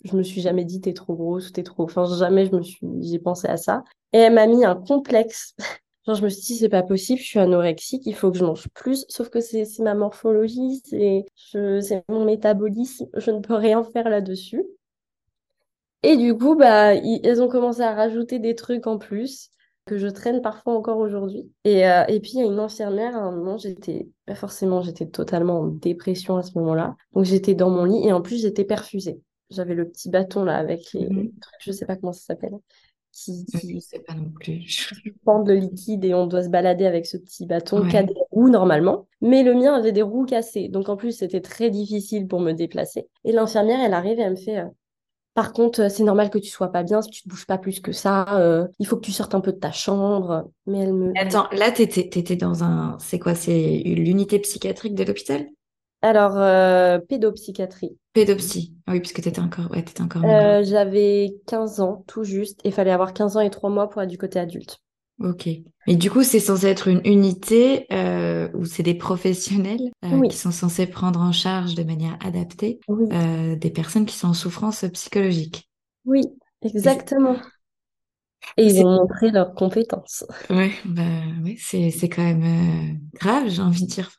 je 0.04 0.16
me 0.16 0.22
suis 0.22 0.40
jamais 0.40 0.64
dit 0.64 0.80
t'es 0.80 0.92
trop 0.92 1.14
grosse 1.14 1.52
t'es 1.52 1.62
trop. 1.62 1.85
Enfin, 1.85 2.06
jamais 2.18 2.46
je 2.46 2.56
me 2.56 2.62
suis, 2.62 2.87
j'ai 3.00 3.18
pensé 3.18 3.48
à 3.48 3.56
ça. 3.56 3.85
Et 4.12 4.18
elle 4.18 4.35
m'a 4.35 4.46
mis 4.46 4.64
un 4.64 4.74
complexe. 4.74 5.54
Genre, 6.06 6.16
je 6.16 6.24
me 6.24 6.28
suis 6.28 6.42
dit, 6.42 6.56
c'est 6.56 6.68
pas 6.68 6.82
possible, 6.82 7.20
je 7.20 7.26
suis 7.26 7.38
anorexique, 7.38 8.02
il 8.06 8.14
faut 8.16 8.32
que 8.32 8.38
je 8.38 8.44
mange 8.44 8.68
plus. 8.74 9.04
Sauf 9.08 9.28
que 9.28 9.38
c'est 9.38 9.64
ma 9.78 9.94
morphologie, 9.94 10.82
c'est 10.85 12.04
mon 12.08 12.24
métabolisme, 12.24 13.06
je 13.14 13.30
ne 13.30 13.38
peux 13.38 13.54
rien 13.54 13.85
faire 13.85 14.08
là-dessus. 14.08 14.64
Et 16.02 16.16
du 16.16 16.36
coup, 16.36 16.56
bah, 16.56 16.94
ils, 16.94 17.20
elles 17.24 17.42
ont 17.42 17.48
commencé 17.48 17.80
à 17.80 17.94
rajouter 17.94 18.38
des 18.38 18.54
trucs 18.54 18.86
en 18.86 18.98
plus 18.98 19.50
que 19.84 19.98
je 19.98 20.06
traîne 20.06 20.42
parfois 20.42 20.74
encore 20.74 20.98
aujourd'hui. 20.98 21.50
Et, 21.64 21.88
euh, 21.88 22.04
et 22.08 22.20
puis, 22.20 22.32
il 22.34 22.38
y 22.38 22.42
a 22.42 22.46
une 22.46 22.58
infirmière, 22.58 23.16
à 23.16 23.20
un 23.20 23.32
moment, 23.32 23.58
j'étais, 23.58 24.08
bah, 24.26 24.34
forcément, 24.34 24.82
j'étais 24.82 25.06
totalement 25.06 25.60
en 25.60 25.66
dépression 25.66 26.36
à 26.36 26.42
ce 26.42 26.56
moment-là. 26.58 26.96
Donc, 27.14 27.24
j'étais 27.24 27.54
dans 27.54 27.70
mon 27.70 27.84
lit 27.84 28.06
et 28.06 28.12
en 28.12 28.20
plus, 28.20 28.42
j'étais 28.42 28.64
perfusée. 28.64 29.20
J'avais 29.50 29.74
le 29.74 29.88
petit 29.88 30.08
bâton 30.08 30.44
là 30.44 30.56
avec 30.56 30.92
les 30.94 31.08
mhm. 31.08 31.30
trucs, 31.40 31.60
je 31.60 31.72
sais 31.72 31.84
pas 31.84 31.96
comment 31.96 32.12
ça 32.12 32.24
s'appelle, 32.24 32.54
qui, 33.12 33.44
qui... 33.44 33.74
Je 33.74 33.80
sais 33.80 33.98
pas 33.98 34.14
non 34.14 34.30
plus. 34.30 34.90
pend 35.24 35.42
le 35.42 35.54
liquide 35.54 36.04
et 36.04 36.14
on 36.14 36.26
doit 36.26 36.44
se 36.44 36.48
balader 36.48 36.86
avec 36.86 37.04
ce 37.04 37.18
petit 37.18 37.44
bâton 37.44 37.86
qui 37.86 37.96
a 37.96 38.02
des 38.02 38.14
roues 38.30 38.48
normalement. 38.48 39.08
Mais 39.20 39.42
le 39.42 39.54
mien 39.54 39.74
avait 39.74 39.92
des 39.92 40.02
roues 40.02 40.24
cassées. 40.24 40.68
Donc, 40.68 40.88
en 40.88 40.96
plus, 40.96 41.12
c'était 41.12 41.42
très 41.42 41.70
difficile 41.70 42.28
pour 42.28 42.40
me 42.40 42.52
déplacer. 42.52 43.08
Et 43.24 43.32
l'infirmière, 43.32 43.80
elle 43.80 43.94
arrive 43.94 44.18
et 44.18 44.22
elle 44.22 44.30
me 44.30 44.36
fait, 44.36 44.58
euh, 44.58 44.68
par 45.35 45.53
contre, 45.53 45.83
euh, 45.83 45.88
c'est 45.88 46.03
normal 46.03 46.31
que 46.31 46.38
tu 46.38 46.51
sois 46.51 46.71
pas 46.71 46.83
bien 46.83 47.01
si 47.01 47.11
tu 47.11 47.23
te 47.23 47.29
bouges 47.29 47.47
pas 47.47 47.59
plus 47.59 47.81
que 47.81 47.92
ça. 47.92 48.27
Euh, 48.38 48.66
il 48.79 48.87
faut 48.87 48.97
que 48.97 49.05
tu 49.05 49.12
sortes 49.12 49.35
un 49.35 49.40
peu 49.40 49.53
de 49.53 49.59
ta 49.59 49.73
chambre. 49.73 50.51
Mais 50.66 50.81
elle 50.81 50.92
me. 50.92 51.12
Attends, 51.16 51.49
là, 51.53 51.71
tu 51.73 51.83
étais, 51.83 52.37
dans 52.37 52.62
un. 52.64 52.99
C'est 52.99 53.18
quoi 53.18 53.35
C'est 53.35 53.83
l'unité 53.85 54.38
psychiatrique 54.38 54.95
de 54.95 55.05
l'hôpital? 55.05 55.47
Alors, 56.03 56.37
euh, 56.37 56.99
pédopsychiatrie. 56.99 57.97
Pédopsy. 58.12 58.75
Ah 58.87 58.92
oui, 58.92 59.01
puisque 59.01 59.23
tu 59.23 59.29
étais 59.29 59.40
encore. 59.40 59.71
Ouais, 59.71 59.85
encore 60.01 60.23
J'avais 60.64 61.37
15 61.47 61.81
ans, 61.81 62.05
tout 62.07 62.25
juste. 62.25 62.61
Et 62.64 62.68
il 62.68 62.75
fallait 62.75 62.90
avoir 62.90 63.14
15 63.14 63.37
ans 63.37 63.40
et 63.40 63.51
3 63.51 63.71
mois 63.71 63.88
pour 63.88 64.03
être 64.03 64.11
du 64.11 64.18
côté 64.18 64.38
adulte. 64.38 64.79
Ok. 65.22 65.46
Et 65.87 65.96
du 65.96 66.11
coup, 66.11 66.22
c'est 66.22 66.40
censé 66.40 66.66
être 66.66 66.88
une 66.88 67.00
unité 67.04 67.87
euh, 67.92 68.48
où 68.54 68.64
c'est 68.64 68.82
des 68.82 68.94
professionnels 68.94 69.90
euh, 70.04 70.22
qui 70.28 70.37
sont 70.37 70.50
censés 70.50 70.87
prendre 70.87 71.20
en 71.20 71.32
charge 71.32 71.74
de 71.74 71.82
manière 71.82 72.16
adaptée 72.24 72.78
euh, 72.88 73.56
des 73.56 73.70
personnes 73.70 74.06
qui 74.06 74.16
sont 74.16 74.28
en 74.28 74.35
souffrance 74.35 74.85
psychologique. 74.92 75.68
Oui, 76.04 76.22
exactement. 76.62 77.37
Et 78.56 78.66
ils 78.66 78.85
ont 78.85 78.90
montré 78.96 79.30
leurs 79.30 79.54
compétences. 79.54 80.24
Ouais, 80.50 80.72
bah, 80.85 81.02
oui, 81.42 81.56
c'est, 81.58 81.90
c'est 81.90 82.08
quand 82.08 82.22
même 82.22 83.00
grave, 83.14 83.48
j'ai 83.48 83.62
envie 83.62 83.87
de 83.87 83.90
dire. 83.90 84.11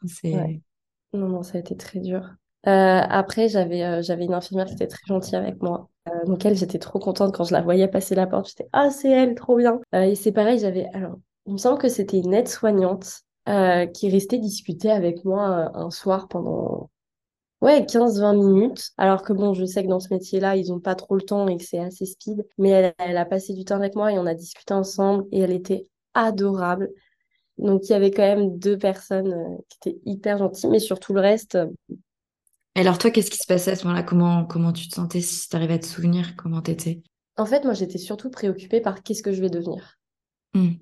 Non, 1.14 1.30
non, 1.30 1.44
ça 1.44 1.58
a 1.58 1.62
été 1.62 1.78
très 1.78 2.00
dur. 2.00 2.30
Après, 2.64 3.50
j'avais 3.50 4.04
j'avais 4.04 4.26
une 4.26 4.34
infirmière 4.34 4.68
qui 4.68 4.74
était 4.74 4.88
très 4.88 5.06
gentille 5.08 5.36
avec 5.36 5.62
moi. 5.62 5.90
Euh, 6.10 6.26
donc 6.26 6.46
elle, 6.46 6.56
j'étais 6.56 6.80
trop 6.80 7.00
contente 7.00 7.34
quand 7.34 7.44
je 7.46 7.54
la 7.54 7.62
voyais 7.62 7.88
passer 7.88 8.16
la 8.16 8.28
porte. 8.28 8.48
J'étais 8.50 8.68
ah 8.74 8.90
c'est 8.90 9.10
elle, 9.10 9.36
trop 9.36 9.58
bien. 9.58 9.80
Euh, 9.96 10.02
et 10.04 10.16
c'est 10.16 10.32
pareil, 10.32 10.60
j'avais 10.60 10.88
alors 10.94 11.18
il 11.46 11.54
me 11.54 11.58
semble 11.58 11.80
que 11.80 11.90
c'était 11.90 12.20
une 12.20 12.34
aide-soignante 12.34 13.22
euh, 13.50 13.86
qui 13.88 14.10
restait 14.10 14.38
discuter 14.38 14.90
avec 14.92 15.26
moi 15.26 15.72
un 15.74 15.92
soir 15.92 16.28
pendant 16.28 16.90
ouais 17.62 17.86
15-20 17.86 18.36
minutes. 18.36 18.92
Alors 18.98 19.24
que 19.24 19.34
bon, 19.34 19.54
je 19.54 19.66
sais 19.66 19.84
que 19.84 19.90
dans 19.90 20.00
ce 20.00 20.14
métier-là, 20.14 20.56
ils 20.58 20.72
ont 20.74 20.80
pas 20.80 20.96
trop 20.96 21.16
le 21.16 21.24
temps 21.24 21.48
et 21.48 21.58
que 21.58 21.64
c'est 21.64 21.80
assez 21.80 22.06
speed. 22.06 22.46
Mais 22.58 22.70
elle, 22.70 22.94
elle 23.00 23.18
a 23.18 23.26
passé 23.26 23.54
du 23.54 23.66
temps 23.66 23.76
avec 23.76 23.96
moi 23.96 24.12
et 24.12 24.20
on 24.20 24.26
a 24.26 24.36
discuté 24.36 24.74
ensemble 24.74 25.26
et 25.32 25.42
elle 25.42 25.52
était 25.52 25.88
adorable. 26.14 26.90
Donc 27.58 27.84
il 27.88 27.92
y 27.92 27.96
avait 27.96 28.12
quand 28.12 28.24
même 28.24 28.58
deux 28.58 28.78
personnes 28.78 29.58
qui 29.70 29.90
étaient 29.90 30.00
hyper 30.06 30.38
gentilles, 30.40 30.70
mais 30.70 30.80
sur 30.80 31.00
tout 31.00 31.14
le 31.14 31.22
reste, 31.22 31.58
alors 32.76 32.98
toi, 32.98 33.12
qu'est-ce 33.12 33.30
qui 33.30 33.38
se 33.38 33.48
passait 33.48 33.72
à 33.72 33.76
ce 33.76 33.84
moment-là? 33.86 34.04
Comment, 34.04 34.46
comment 34.46 34.74
tu 34.74 34.88
te 34.88 34.96
sentais 34.96 35.22
si 35.22 35.48
tu 35.48 35.56
arrivais 35.56 35.76
à 35.76 35.80
te 35.80 35.86
souvenir? 35.86 36.36
Comment 36.36 36.62
t'étais? 36.62 37.02
En 37.38 37.46
fait, 37.46 37.64
moi, 37.64 37.74
j'étais 37.74 37.98
surtout 37.98 38.30
préoccupée 38.30 38.82
par 38.82 39.04
qu'est-ce 39.04 39.24
que 39.24 39.32
je 39.32 39.42
vais 39.42 39.50
devenir. 39.50 39.98
Hmm. 40.54 40.74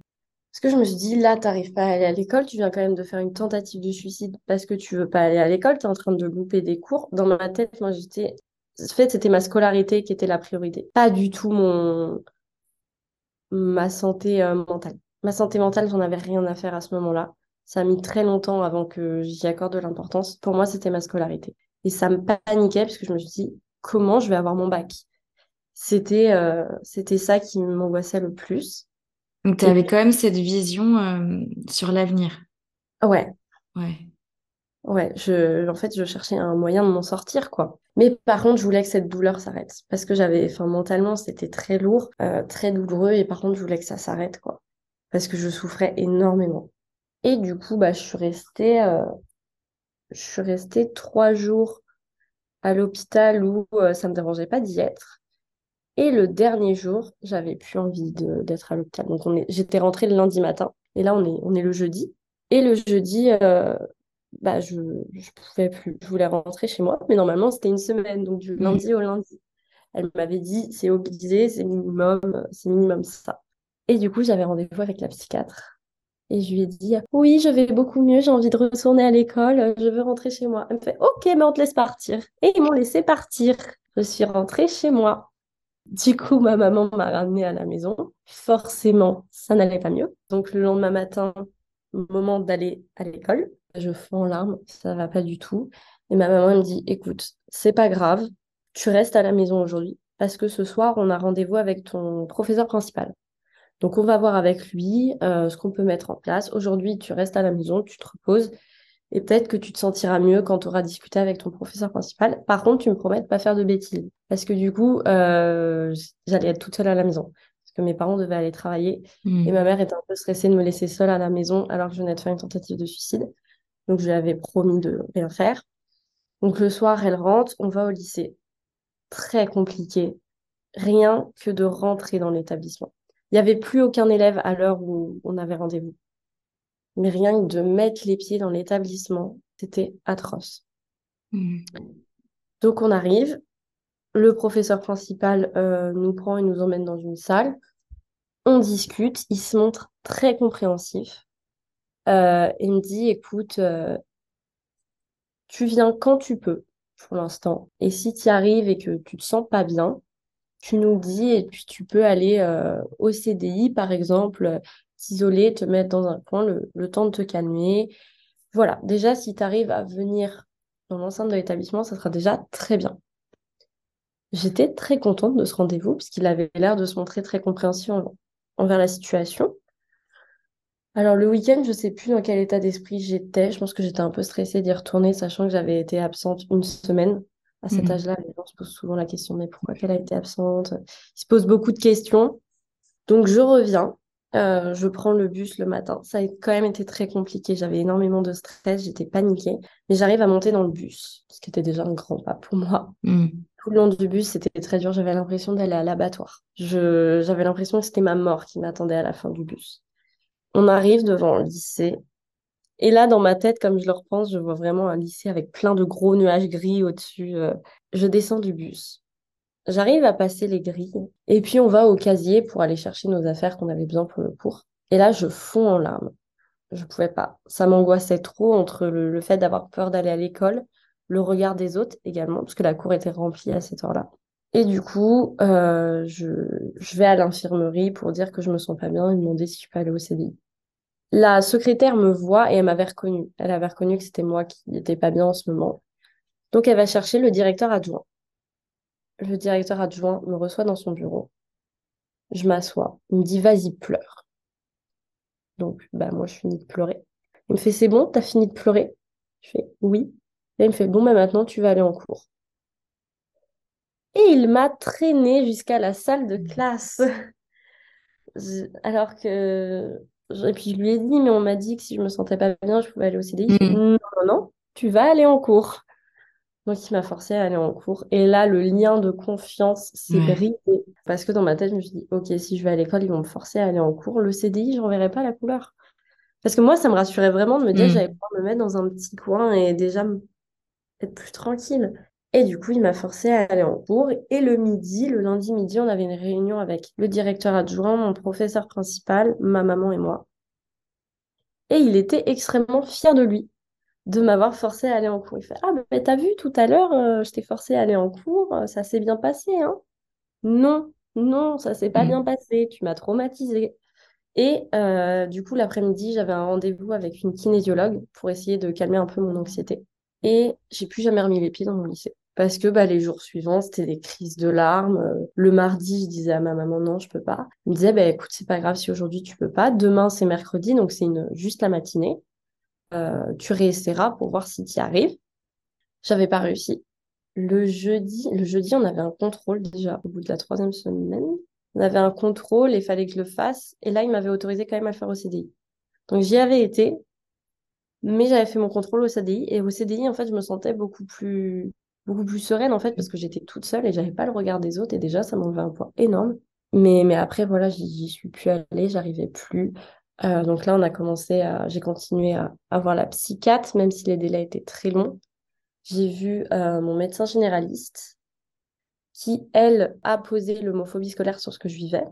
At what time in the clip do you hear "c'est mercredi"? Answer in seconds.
330.10-330.74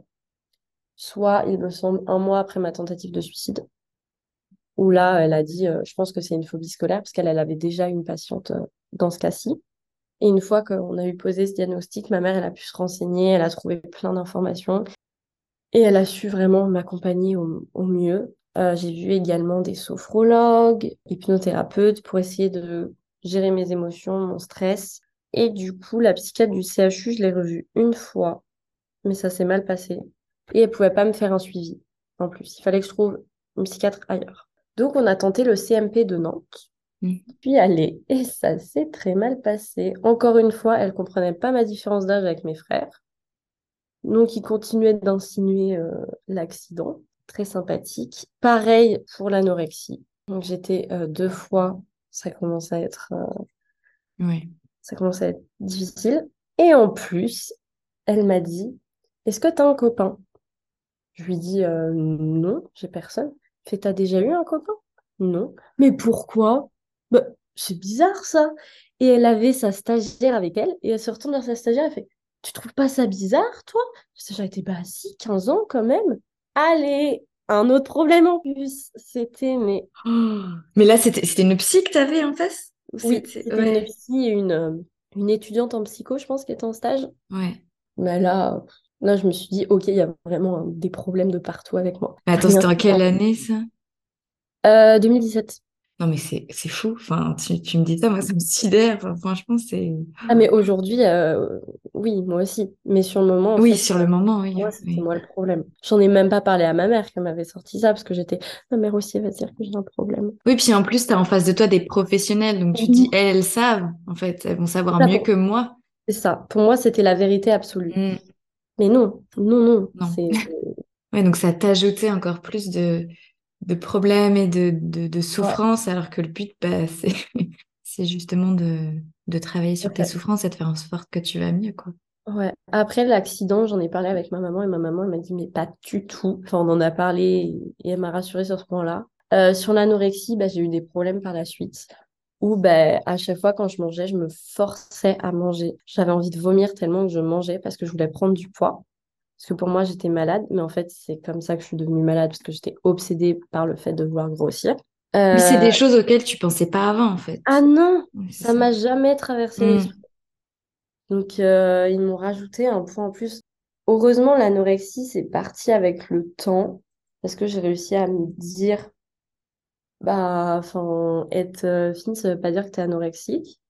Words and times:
Soit, 0.96 1.46
il 1.48 1.60
me 1.60 1.70
semble, 1.70 2.02
un 2.08 2.20
mois 2.20 2.40
après 2.40 2.60
ma 2.60 2.72
tentative 2.72 3.12
de 3.12 3.22
suicide, 3.22 3.66
où 4.76 4.90
là, 4.92 5.20
elle 5.20 5.34
a 5.34 5.44
dit, 5.44 5.68
euh, 5.68 5.82
je 5.86 5.94
pense 5.94 6.12
que 6.12 6.22
c'est 6.22 6.36
une 6.36 6.44
phobie 6.44 6.70
scolaire, 6.70 7.00
parce 7.00 7.12
qu'elle 7.12 7.28
elle 7.28 7.40
avait 7.40 7.56
déjà 7.56 7.88
une 7.88 8.04
patiente 8.04 8.52
dans 8.94 9.10
ce 9.12 9.20
cas-ci. 9.20 9.62
Et 10.22 10.28
une 10.28 10.42
fois 10.42 10.62
qu'on 10.64 10.98
a 10.98 11.06
eu 11.06 11.16
posé 11.16 11.48
ce 11.48 11.54
diagnostic, 11.54 12.10
ma 12.10 12.20
mère, 12.20 12.36
elle 12.36 12.44
a 12.44 12.52
pu 12.52 12.64
se 12.64 12.76
renseigner, 12.76 13.32
elle 13.32 13.42
a 13.42 13.50
trouvé 13.50 13.78
plein 13.78 14.14
d'informations 14.14 14.84
et 15.74 15.82
elle 15.82 15.98
a 15.98 16.06
su 16.06 16.30
vraiment 16.30 16.68
m'accompagner 16.68 17.36
au, 17.36 17.84
mieux. 17.84 18.36
Euh, 18.58 18.76
j'ai 18.76 18.92
vu 18.92 19.12
également 19.12 19.62
des 19.62 19.76
sophrologues, 19.76 20.96
hypnothérapeutes 21.06 22.04
pour 22.04 22.20
essayer 22.20 22.50
de 22.50 22.96
gérer 23.24 23.52
mes 23.52 23.72
émotions, 23.72 24.18
mon 24.20 24.40
stress. 24.40 25.02
Et 25.34 25.50
du 25.50 25.78
coup, 25.78 26.00
la 26.00 26.14
psychiatre 26.14 26.52
du 26.52 26.64
CHU, 26.64 27.14
je 27.14 27.22
l'ai 27.22 27.32
revue 27.32 27.68
une 27.76 27.94
fois, 27.94 28.44
mais 29.04 29.14
ça 29.14 29.30
s'est 29.30 29.46
mal 29.46 29.64
passé. 29.64 30.00
Et 30.54 30.62
elle 30.62 30.72
pouvait 30.72 30.90
pas 30.90 31.06
me 31.06 31.14
faire 31.14 31.34
un 31.34 31.40
suivi 31.40 31.80
en 32.18 32.30
plus. 32.30 32.58
Il 32.58 32.64
fallait 32.64 32.80
que 32.80 32.86
je 32.86 32.92
trouve 32.92 33.24
une 33.56 33.64
psychiatre 33.64 34.00
ailleurs. 34.08 34.50
Donc, 34.76 34.96
on 34.96 35.06
a 35.06 35.16
tenté 35.16 35.44
le 35.44 35.56
CMP 35.56 36.06
de 36.06 36.18
Nantes. 36.18 36.72
Puis 37.02 37.58
aller. 37.58 38.02
Et 38.10 38.24
ça 38.26 38.60
s'est 38.60 38.90
très 38.92 39.16
mal 39.16 39.42
passé. 39.42 39.94
Encore 40.04 40.38
une 40.38 40.52
fois, 40.52 40.78
elle 40.78 40.94
comprenait 40.94 41.34
pas 41.34 41.52
ma 41.52 41.64
différence 41.64 42.06
d'âge 42.06 42.26
avec 42.26 42.44
mes 42.44 42.56
frères. 42.56 43.02
Donc, 44.04 44.36
il 44.36 44.42
continuait 44.42 44.94
d'insinuer 44.94 45.78
euh, 45.78 46.06
l'accident. 46.28 47.02
Très 47.28 47.46
sympathique. 47.46 48.28
Pareil 48.42 49.00
pour 49.16 49.30
l'anorexie. 49.30 50.04
Donc, 50.28 50.44
j'étais 50.44 50.88
euh, 50.92 51.08
deux 51.08 51.30
fois. 51.30 51.82
Ça 52.12 52.32
commence 52.32 52.72
à 52.74 52.80
être. 52.80 53.14
Euh, 53.14 53.44
oui. 54.20 54.50
Ça 54.82 54.96
commence 54.96 55.22
à 55.22 55.30
être 55.30 55.44
difficile. 55.60 56.28
Et 56.58 56.74
en 56.74 56.90
plus, 56.90 57.54
elle 58.06 58.26
m'a 58.26 58.40
dit 58.40 58.78
Est-ce 59.26 59.40
que 59.40 59.48
tu 59.48 59.62
as 59.62 59.68
un 59.68 59.76
copain? 59.76 60.18
Je 61.14 61.24
lui 61.24 61.38
dis 61.38 61.62
Non, 61.62 62.64
j'ai 62.74 62.88
personne. 62.88 63.32
Fait 63.68 63.78
T'as 63.78 63.94
déjà 63.94 64.20
eu 64.20 64.32
un 64.32 64.44
copain? 64.44 64.74
Non. 65.20 65.54
Mais 65.78 65.92
pourquoi? 65.92 66.70
Bah, 67.12 67.26
c'est 67.56 67.78
bizarre 67.78 68.24
ça. 68.26 68.52
Et 69.00 69.08
elle 69.08 69.26
avait 69.26 69.54
sa 69.54 69.72
stagiaire 69.72 70.36
avec 70.36 70.58
elle, 70.58 70.76
et 70.82 70.92
elle 70.92 71.00
se 71.00 71.12
retourne 71.12 71.34
vers 71.34 71.44
sa 71.44 71.56
stagiaire, 71.56 71.86
elle 71.86 71.94
fait 71.94 72.08
Tu 72.42 72.52
trouves 72.52 72.74
pas 72.74 72.90
ça 72.90 73.06
bizarre, 73.06 73.64
toi? 73.66 73.82
La 73.94 74.22
stagiaire 74.22 74.46
était 74.46 74.62
bah 74.62 74.84
si, 74.84 75.16
15 75.18 75.50
ans 75.50 75.66
quand 75.70 75.84
même. 75.84 76.20
Allez, 76.56 77.24
un 77.48 77.70
autre 77.70 77.86
problème 77.86 78.28
en 78.28 78.40
plus. 78.40 78.92
C'était, 78.96 79.58
mais. 79.58 79.88
mais 80.76 80.86
là, 80.86 80.98
c'était 80.98 81.42
une 81.42 81.58
psy 81.58 81.84
que 81.84 81.92
t'avais 81.92 82.24
en 82.24 82.34
face? 82.34 82.74
Oui, 83.04 83.22
c'était 83.26 83.50
une 83.50 83.86
psy 83.86 84.28
et 84.28 84.32
une, 84.32 84.52
euh, 84.52 84.72
une 85.16 85.30
étudiante 85.30 85.74
en 85.74 85.84
psycho, 85.84 86.18
je 86.18 86.26
pense, 86.26 86.46
qui 86.46 86.52
était 86.52 86.64
en 86.64 86.74
stage. 86.74 87.08
Ouais. 87.32 87.64
Mais 87.98 88.20
là, 88.20 88.64
là, 89.02 89.16
je 89.16 89.28
me 89.28 89.32
suis 89.32 89.50
dit, 89.50 89.66
ok, 89.70 89.88
il 89.88 89.96
y 89.96 90.02
a 90.02 90.14
vraiment 90.26 90.64
des 90.66 90.90
problèmes 90.90 91.32
de 91.32 91.38
partout 91.38 91.78
avec 91.78 92.02
moi. 92.02 92.16
attends, 92.26 92.50
c'était 92.50 92.66
en 92.66 92.76
quelle 92.76 93.02
année 93.02 93.36
ça? 93.36 93.62
Euh, 94.66 95.00
2017. 95.00 95.60
Non, 96.00 96.08
mais 96.08 96.16
c'est 96.16 96.70
fou. 96.70 96.94
Enfin, 96.96 97.36
tu, 97.38 97.62
tu, 97.62 97.78
me 97.78 97.84
dis 97.84 97.98
ça, 97.98 98.10
moi, 98.10 98.22
ça 98.22 98.34
me 98.34 98.40
sidère. 98.40 99.00
franchement, 99.20 99.58
c'est. 99.58 99.92
Ah, 100.30 100.36
mais 100.36 100.50
aujourd'hui, 100.50 101.04
euh, 101.04 101.60
oui, 101.94 102.22
moi 102.22 102.44
aussi. 102.44 102.74
Mais 102.86 103.04
sur 103.04 103.22
le 103.22 103.28
moment. 103.28 103.58
oui, 103.58 103.76
sur 103.76 103.98
le 103.98 104.08
moment, 104.08 104.40
oui. 104.40 104.56
Moi, 104.56 104.72
c'était 104.72 105.02
moi 105.02 105.16
le 105.16 105.22
problème. 105.22 105.66
J'en 105.84 106.00
ai 106.00 106.08
même 106.08 106.30
pas 106.30 106.40
parlé 106.40 106.64
à 106.64 106.72
ma 106.72 106.88
mère 106.88 107.12
qui 107.12 107.20
m'avait 107.20 107.44
sorti 107.44 107.80
ça 107.80 107.90
parce 107.90 108.06
que 108.06 108.14
j'étais. 108.14 108.40
Ma 108.72 108.78
mère 108.78 108.94
aussi, 108.94 109.18
elle 109.18 109.24
va 109.24 109.30
dire 109.30 109.50
que 109.50 109.64
j'ai 109.66 109.76
un 109.76 109.84
problème. 109.84 110.32
Oui, 110.46 110.56
puis 110.56 110.74
en 110.74 110.84
plus, 110.84 111.06
tu 111.06 111.12
as 111.12 111.20
en 111.20 111.26
face 111.26 111.44
de 111.44 111.52
toi 111.52 111.68
des 111.68 111.82
professionnels. 111.82 112.60
Donc, 112.60 112.78
tu 112.78 112.88
dis, 112.88 113.10
elles, 113.12 113.36
elles 113.36 113.44
savent. 113.44 113.90
En 114.08 114.16
fait, 114.16 114.46
elles 114.46 114.58
vont 114.58 114.68
savoir 114.68 115.06
mieux 115.06 115.20
que 115.20 115.34
moi. 115.34 115.76
C'est 116.08 116.16
ça. 116.16 116.46
Pour 116.50 116.62
moi, 116.62 116.78
c'était 116.78 117.04
la 117.04 117.14
vérité 117.14 117.52
absolue. 117.52 117.94
Mm. 117.94 118.18
Mais 118.80 118.88
non, 118.88 119.22
non, 119.36 119.64
non. 119.64 119.92
non. 119.94 120.08
ouais, 121.14 121.24
donc 121.24 121.36
ça 121.36 121.52
t'a 121.52 121.72
ajouté 121.72 122.10
encore 122.10 122.40
plus 122.40 122.70
de 122.70 123.06
de 123.62 123.76
problèmes 123.76 124.38
et 124.38 124.48
de, 124.48 124.72
de, 124.72 125.22
souffrances, 125.22 125.88
alors 125.88 126.10
que 126.10 126.22
le 126.22 126.30
but, 126.30 126.54
bah, 126.62 126.88
c'est 127.84 128.06
justement 128.06 128.52
de, 128.52 128.94
de 129.28 129.38
travailler 129.38 129.76
sur 129.76 129.92
tes 129.92 130.06
souffrances 130.06 130.46
et 130.46 130.50
de 130.50 130.56
faire 130.56 130.70
en 130.70 130.76
sorte 130.76 131.10
que 131.12 131.20
tu 131.20 131.40
vas 131.40 131.52
mieux, 131.52 131.74
quoi. 131.74 131.94
Ouais. 132.28 132.54
Après 132.72 133.06
l'accident, 133.06 133.66
j'en 133.66 133.80
ai 133.80 133.90
parlé 133.90 134.08
avec 134.08 134.32
ma 134.32 134.40
maman 134.40 134.62
et 134.62 134.68
ma 134.68 134.78
maman 134.78 135.04
elle 135.04 135.10
m'a 135.10 135.18
dit 135.18 135.34
mais 135.34 135.48
pas 135.48 135.68
du 135.84 136.06
tout. 136.06 136.42
Enfin, 136.46 136.60
on 136.60 136.70
en 136.70 136.80
a 136.80 136.92
parlé 136.92 137.56
et 137.84 137.90
elle 137.90 138.00
m'a 138.00 138.12
rassurée 138.12 138.46
sur 138.46 138.60
ce 138.60 138.66
point-là. 138.66 139.06
Euh, 139.34 139.54
sur 139.54 139.74
l'anorexie, 139.74 140.38
bah, 140.38 140.48
j'ai 140.48 140.62
eu 140.62 140.70
des 140.70 140.82
problèmes 140.82 141.22
par 141.22 141.34
la 141.34 141.46
suite 141.46 141.88
où 142.42 142.56
bah, 142.56 143.00
à 143.06 143.18
chaque 143.18 143.40
fois 143.40 143.54
quand 143.54 143.68
je 143.68 143.82
mangeais, 143.82 144.08
je 144.08 144.16
me 144.16 144.28
forçais 144.30 145.18
à 145.22 145.32
manger. 145.32 145.76
J'avais 145.86 146.12
envie 146.12 146.30
de 146.30 146.40
vomir 146.40 146.74
tellement 146.74 147.06
que 147.08 147.14
je 147.14 147.20
mangeais 147.20 147.60
parce 147.60 147.78
que 147.78 147.86
je 147.86 147.92
voulais 147.92 148.08
prendre 148.08 148.34
du 148.34 148.50
poids. 148.50 148.84
Parce 149.40 149.48
que 149.48 149.54
pour 149.54 149.70
moi, 149.70 149.86
j'étais 149.86 150.10
malade, 150.10 150.46
mais 150.50 150.62
en 150.62 150.68
fait, 150.68 150.92
c'est 150.92 151.24
comme 151.24 151.40
ça 151.40 151.56
que 151.56 151.62
je 151.62 151.68
suis 151.68 151.78
devenue 151.78 152.04
malade, 152.04 152.32
parce 152.32 152.44
que 152.44 152.52
j'étais 152.52 152.76
obsédée 152.84 153.40
par 153.52 153.66
le 153.66 153.78
fait 153.78 153.94
de 153.94 154.04
vouloir 154.04 154.30
grossir. 154.30 154.76
Mais 155.14 155.40
c'est 155.40 155.60
des 155.60 155.68
euh, 155.68 155.72
choses 155.72 155.96
auxquelles 155.96 156.26
tu 156.26 156.38
pensais 156.38 156.66
pas 156.66 156.90
avant, 156.90 157.14
en 157.14 157.18
fait. 157.18 157.42
Ah 157.46 157.62
non, 157.62 158.06
ça 158.32 158.54
m'a 158.54 158.74
jamais 158.74 159.16
traversé 159.16 159.66
mmh. 159.66 159.70
l'esprit. 159.70 160.02
Donc, 161.10 161.40
euh, 161.40 161.88
ils 161.90 162.02
m'ont 162.02 162.18
rajouté 162.18 162.68
un 162.68 162.82
point 162.82 163.06
en 163.06 163.12
plus. 163.12 163.42
Heureusement, 163.88 164.36
l'anorexie, 164.36 165.06
c'est 165.06 165.24
parti 165.24 165.72
avec 165.72 166.10
le 166.10 166.30
temps, 166.32 166.82
parce 167.22 167.36
que 167.36 167.48
j'ai 167.48 167.62
réussi 167.62 167.96
à 167.96 168.08
me 168.08 168.26
dire, 168.38 168.90
bah, 170.02 170.58
enfin, 170.60 171.28
être 171.32 171.64
euh, 171.64 171.94
fine, 171.94 172.14
ça 172.14 172.36
veut 172.36 172.42
pas 172.42 172.52
dire 172.52 172.66
que 172.66 172.72
tu 172.72 172.82
es 172.82 172.84
anorexique. 172.84 173.62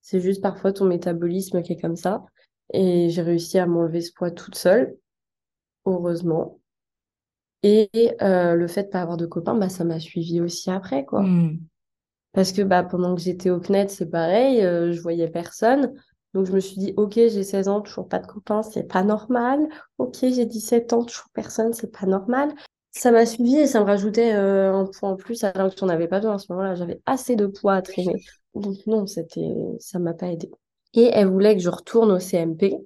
C'est 0.00 0.20
juste 0.20 0.40
parfois 0.40 0.72
ton 0.72 0.86
métabolisme 0.86 1.60
qui 1.60 1.74
est 1.74 1.80
comme 1.80 1.96
ça. 1.96 2.24
Et 2.72 3.10
j'ai 3.10 3.22
réussi 3.22 3.58
à 3.58 3.66
m'enlever 3.66 4.00
ce 4.00 4.12
poids 4.14 4.30
toute 4.30 4.54
seule 4.54 4.96
heureusement. 5.90 6.60
Et 7.62 7.90
euh, 8.22 8.54
le 8.54 8.68
fait 8.68 8.84
de 8.84 8.88
pas 8.88 9.02
avoir 9.02 9.16
de 9.16 9.26
copains, 9.26 9.54
bah, 9.54 9.68
ça 9.68 9.84
m'a 9.84 9.98
suivi 9.98 10.40
aussi 10.40 10.70
après, 10.70 11.04
quoi. 11.04 11.22
Hmm. 11.22 11.58
Parce 12.32 12.52
que 12.52 12.62
bah, 12.62 12.84
pendant 12.84 13.14
que 13.14 13.20
j'étais 13.20 13.50
au 13.50 13.58
CNED, 13.60 13.90
c'est 13.90 14.10
pareil, 14.10 14.62
euh, 14.62 14.92
je 14.92 15.00
voyais 15.00 15.28
personne. 15.28 15.94
Donc 16.34 16.46
je 16.46 16.52
me 16.52 16.60
suis 16.60 16.76
dit, 16.76 16.94
ok, 16.96 17.14
j'ai 17.14 17.42
16 17.42 17.68
ans, 17.68 17.80
toujours 17.80 18.08
pas 18.08 18.18
de 18.18 18.26
copains, 18.26 18.62
c'est 18.62 18.84
pas 18.84 19.02
normal. 19.02 19.66
Ok, 19.96 20.18
j'ai 20.20 20.44
17 20.46 20.92
ans, 20.92 21.04
toujours 21.04 21.30
personne, 21.32 21.72
c'est 21.72 21.90
pas 21.90 22.06
normal. 22.06 22.52
Ça 22.90 23.10
m'a 23.10 23.26
suivi 23.26 23.56
et 23.56 23.66
ça 23.66 23.80
me 23.80 23.84
rajoutait 23.84 24.34
euh, 24.34 24.72
un 24.72 24.86
poids 24.86 25.10
en 25.10 25.16
plus 25.16 25.42
alors 25.44 25.72
que 25.72 25.78
j'en 25.78 25.88
avais 25.88 26.08
pas 26.08 26.18
besoin 26.18 26.34
à 26.34 26.38
ce 26.38 26.52
moment-là. 26.52 26.74
J'avais 26.74 27.00
assez 27.06 27.36
de 27.36 27.46
poids 27.46 27.74
à 27.74 27.82
traîner. 27.82 28.22
Donc 28.54 28.76
non, 28.86 29.06
c'était, 29.06 29.54
ça 29.78 29.98
m'a 29.98 30.14
pas 30.14 30.28
aidé. 30.28 30.50
Et 30.94 31.10
elle 31.12 31.28
voulait 31.28 31.56
que 31.56 31.62
je 31.62 31.70
retourne 31.70 32.10
au 32.10 32.18
CMP. 32.18 32.76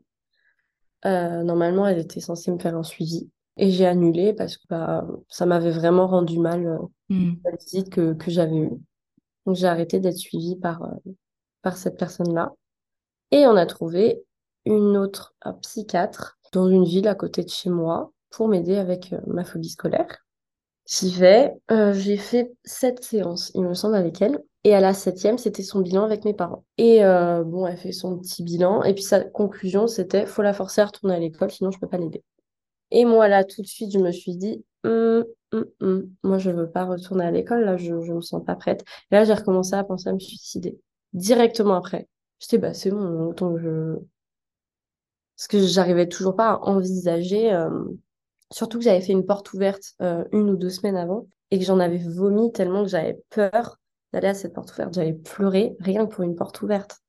Euh, 1.04 1.42
normalement, 1.42 1.86
elle 1.86 1.98
était 1.98 2.20
censée 2.20 2.50
me 2.50 2.58
faire 2.58 2.76
un 2.76 2.82
suivi. 2.82 3.30
Et 3.56 3.70
j'ai 3.70 3.86
annulé 3.86 4.32
parce 4.32 4.56
que 4.56 4.66
bah, 4.68 5.06
ça 5.28 5.44
m'avait 5.46 5.70
vraiment 5.70 6.06
rendu 6.06 6.38
mal 6.38 6.66
euh, 6.66 6.78
hmm. 7.10 7.34
la 7.44 7.56
visite 7.56 7.90
que, 7.90 8.14
que 8.14 8.30
j'avais 8.30 8.56
eue. 8.56 8.70
Donc 9.44 9.56
j'ai 9.56 9.66
arrêté 9.66 10.00
d'être 10.00 10.16
suivie 10.16 10.56
par, 10.56 10.82
euh, 10.84 11.12
par 11.60 11.76
cette 11.76 11.98
personne-là. 11.98 12.52
Et 13.30 13.46
on 13.46 13.56
a 13.56 13.66
trouvé 13.66 14.22
une 14.64 14.96
autre 14.96 15.34
psychiatre 15.62 16.38
dans 16.52 16.68
une 16.68 16.84
ville 16.84 17.08
à 17.08 17.14
côté 17.14 17.42
de 17.42 17.48
chez 17.48 17.68
moi 17.68 18.12
pour 18.30 18.48
m'aider 18.48 18.76
avec 18.76 19.14
ma 19.26 19.44
phobie 19.44 19.70
scolaire. 19.70 20.24
J'y 20.86 21.10
vais. 21.10 21.52
j'ai 21.68 22.16
fait 22.16 22.52
sept 22.64 23.02
séances, 23.02 23.50
il 23.54 23.62
me 23.62 23.74
semble, 23.74 23.96
avec 23.96 24.22
elle. 24.22 24.42
Et 24.64 24.74
à 24.74 24.80
la 24.80 24.94
septième, 24.94 25.38
c'était 25.38 25.62
son 25.62 25.80
bilan 25.80 26.04
avec 26.04 26.24
mes 26.24 26.34
parents. 26.34 26.64
Et 26.78 27.04
euh, 27.04 27.42
bon, 27.44 27.66
elle 27.66 27.76
fait 27.76 27.92
son 27.92 28.18
petit 28.18 28.42
bilan. 28.44 28.82
Et 28.84 28.94
puis 28.94 29.02
sa 29.02 29.20
conclusion, 29.24 29.86
c'était 29.88 30.26
faut 30.26 30.42
la 30.42 30.52
forcer 30.54 30.80
à 30.82 30.86
retourner 30.86 31.14
à 31.16 31.18
l'école, 31.18 31.50
sinon 31.50 31.70
je 31.72 31.78
peux 31.80 31.88
pas 31.88 31.98
l'aider. 31.98 32.22
Et 32.90 33.04
moi, 33.04 33.28
là, 33.28 33.44
tout 33.44 33.62
de 33.62 33.66
suite, 33.66 33.92
je 33.92 33.98
me 33.98 34.12
suis 34.12 34.36
dit, 34.36 34.64
hum, 34.84 35.24
hum, 35.52 35.66
hum, 35.80 36.10
moi, 36.22 36.38
je 36.38 36.50
veux 36.50 36.70
pas 36.70 36.84
retourner 36.84 37.24
à 37.24 37.30
l'école. 37.30 37.64
Là, 37.64 37.76
je, 37.76 38.00
je 38.02 38.12
me 38.12 38.20
sens 38.20 38.44
pas 38.44 38.56
prête. 38.56 38.84
Et 39.10 39.16
là, 39.16 39.24
j'ai 39.24 39.34
recommencé 39.34 39.74
à 39.74 39.84
penser 39.84 40.08
à 40.10 40.12
me 40.12 40.18
suicider. 40.20 40.78
Directement 41.14 41.74
après. 41.76 42.08
J'étais, 42.40 42.58
bah, 42.58 42.74
c'est 42.74 42.90
bon, 42.90 43.28
autant 43.28 43.54
que 43.54 43.60
je. 43.60 43.98
Parce 45.36 45.48
que 45.48 45.58
j'arrivais 45.66 46.08
toujours 46.08 46.36
pas 46.36 46.52
à 46.52 46.58
envisager. 46.68 47.52
Euh, 47.52 47.70
surtout 48.52 48.78
que 48.78 48.84
j'avais 48.84 49.00
fait 49.00 49.12
une 49.12 49.26
porte 49.26 49.52
ouverte 49.54 49.94
euh, 50.02 50.24
une 50.32 50.50
ou 50.50 50.56
deux 50.56 50.70
semaines 50.70 50.96
avant 50.96 51.26
et 51.50 51.58
que 51.58 51.64
j'en 51.64 51.80
avais 51.80 51.98
vomi 51.98 52.52
tellement 52.52 52.84
que 52.84 52.90
j'avais 52.90 53.22
peur 53.30 53.78
d'aller 54.12 54.28
à 54.28 54.34
cette 54.34 54.54
porte 54.54 54.72
ouverte. 54.72 54.94
J'avais 54.94 55.14
pleuré 55.14 55.76
rien 55.80 56.06
que 56.06 56.14
pour 56.14 56.24
une 56.24 56.36
porte 56.36 56.60
ouverte. 56.62 57.02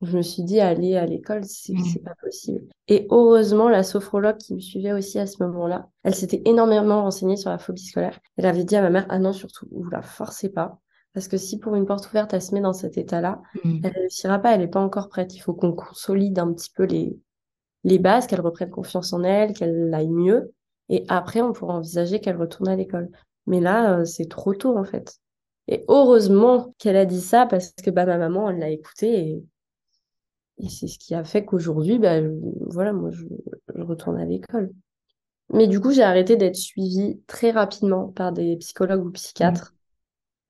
Je 0.00 0.16
me 0.16 0.22
suis 0.22 0.44
dit, 0.44 0.60
aller 0.60 0.96
à 0.96 1.06
l'école, 1.06 1.44
c'est 1.44 1.72
mmh. 1.72 2.04
pas 2.04 2.14
possible. 2.22 2.66
Et 2.86 3.08
heureusement, 3.10 3.68
la 3.68 3.82
sophrologue 3.82 4.36
qui 4.36 4.54
me 4.54 4.60
suivait 4.60 4.92
aussi 4.92 5.18
à 5.18 5.26
ce 5.26 5.42
moment-là, 5.42 5.88
elle 6.04 6.14
s'était 6.14 6.42
énormément 6.44 7.02
renseignée 7.02 7.36
sur 7.36 7.50
la 7.50 7.58
phobie 7.58 7.84
scolaire. 7.84 8.20
Elle 8.36 8.46
avait 8.46 8.62
dit 8.62 8.76
à 8.76 8.82
ma 8.82 8.90
mère, 8.90 9.06
ah 9.08 9.18
non, 9.18 9.32
surtout, 9.32 9.66
vous 9.72 9.90
la 9.90 10.02
forcez 10.02 10.50
pas. 10.50 10.78
Parce 11.14 11.26
que 11.26 11.36
si 11.36 11.58
pour 11.58 11.74
une 11.74 11.84
porte 11.84 12.06
ouverte, 12.10 12.32
elle 12.32 12.42
se 12.42 12.54
met 12.54 12.60
dans 12.60 12.72
cet 12.72 12.96
état-là, 12.96 13.42
mmh. 13.64 13.80
elle 13.82 13.92
réussira 13.92 14.38
pas, 14.38 14.54
elle 14.54 14.60
n'est 14.60 14.68
pas 14.68 14.80
encore 14.80 15.08
prête. 15.08 15.34
Il 15.34 15.40
faut 15.40 15.54
qu'on 15.54 15.72
consolide 15.72 16.38
un 16.38 16.52
petit 16.52 16.70
peu 16.70 16.84
les, 16.84 17.18
les 17.82 17.98
bases, 17.98 18.28
qu'elle 18.28 18.40
reprenne 18.40 18.70
confiance 18.70 19.12
en 19.12 19.24
elle, 19.24 19.52
qu'elle 19.52 19.92
aille 19.92 20.10
mieux. 20.10 20.52
Et 20.90 21.04
après, 21.08 21.40
on 21.40 21.52
pourra 21.52 21.74
envisager 21.74 22.20
qu'elle 22.20 22.36
retourne 22.36 22.68
à 22.68 22.76
l'école. 22.76 23.10
Mais 23.46 23.60
là, 23.60 23.98
euh, 23.98 24.04
c'est 24.04 24.28
trop 24.28 24.54
tôt, 24.54 24.78
en 24.78 24.84
fait. 24.84 25.18
Et 25.68 25.84
heureusement 25.88 26.74
qu'elle 26.78 26.96
a 26.96 27.04
dit 27.04 27.20
ça 27.20 27.46
parce 27.46 27.72
que 27.72 27.90
bah, 27.90 28.06
ma 28.06 28.16
maman, 28.16 28.50
elle 28.50 28.58
l'a 28.58 28.70
écouté 28.70 29.42
et, 30.60 30.68
c'est 30.68 30.88
ce 30.88 30.98
qui 30.98 31.14
a 31.14 31.22
fait 31.22 31.44
qu'aujourd'hui, 31.44 32.00
bah, 32.00 32.20
voilà, 32.66 32.92
moi, 32.92 33.10
je, 33.12 33.24
retourne 33.76 34.18
à 34.18 34.24
l'école. 34.24 34.72
Mais 35.50 35.68
du 35.68 35.80
coup, 35.80 35.92
j'ai 35.92 36.02
arrêté 36.02 36.36
d'être 36.36 36.56
suivie 36.56 37.20
très 37.28 37.52
rapidement 37.52 38.08
par 38.08 38.32
des 38.32 38.56
psychologues 38.56 39.06
ou 39.06 39.10
psychiatres 39.12 39.72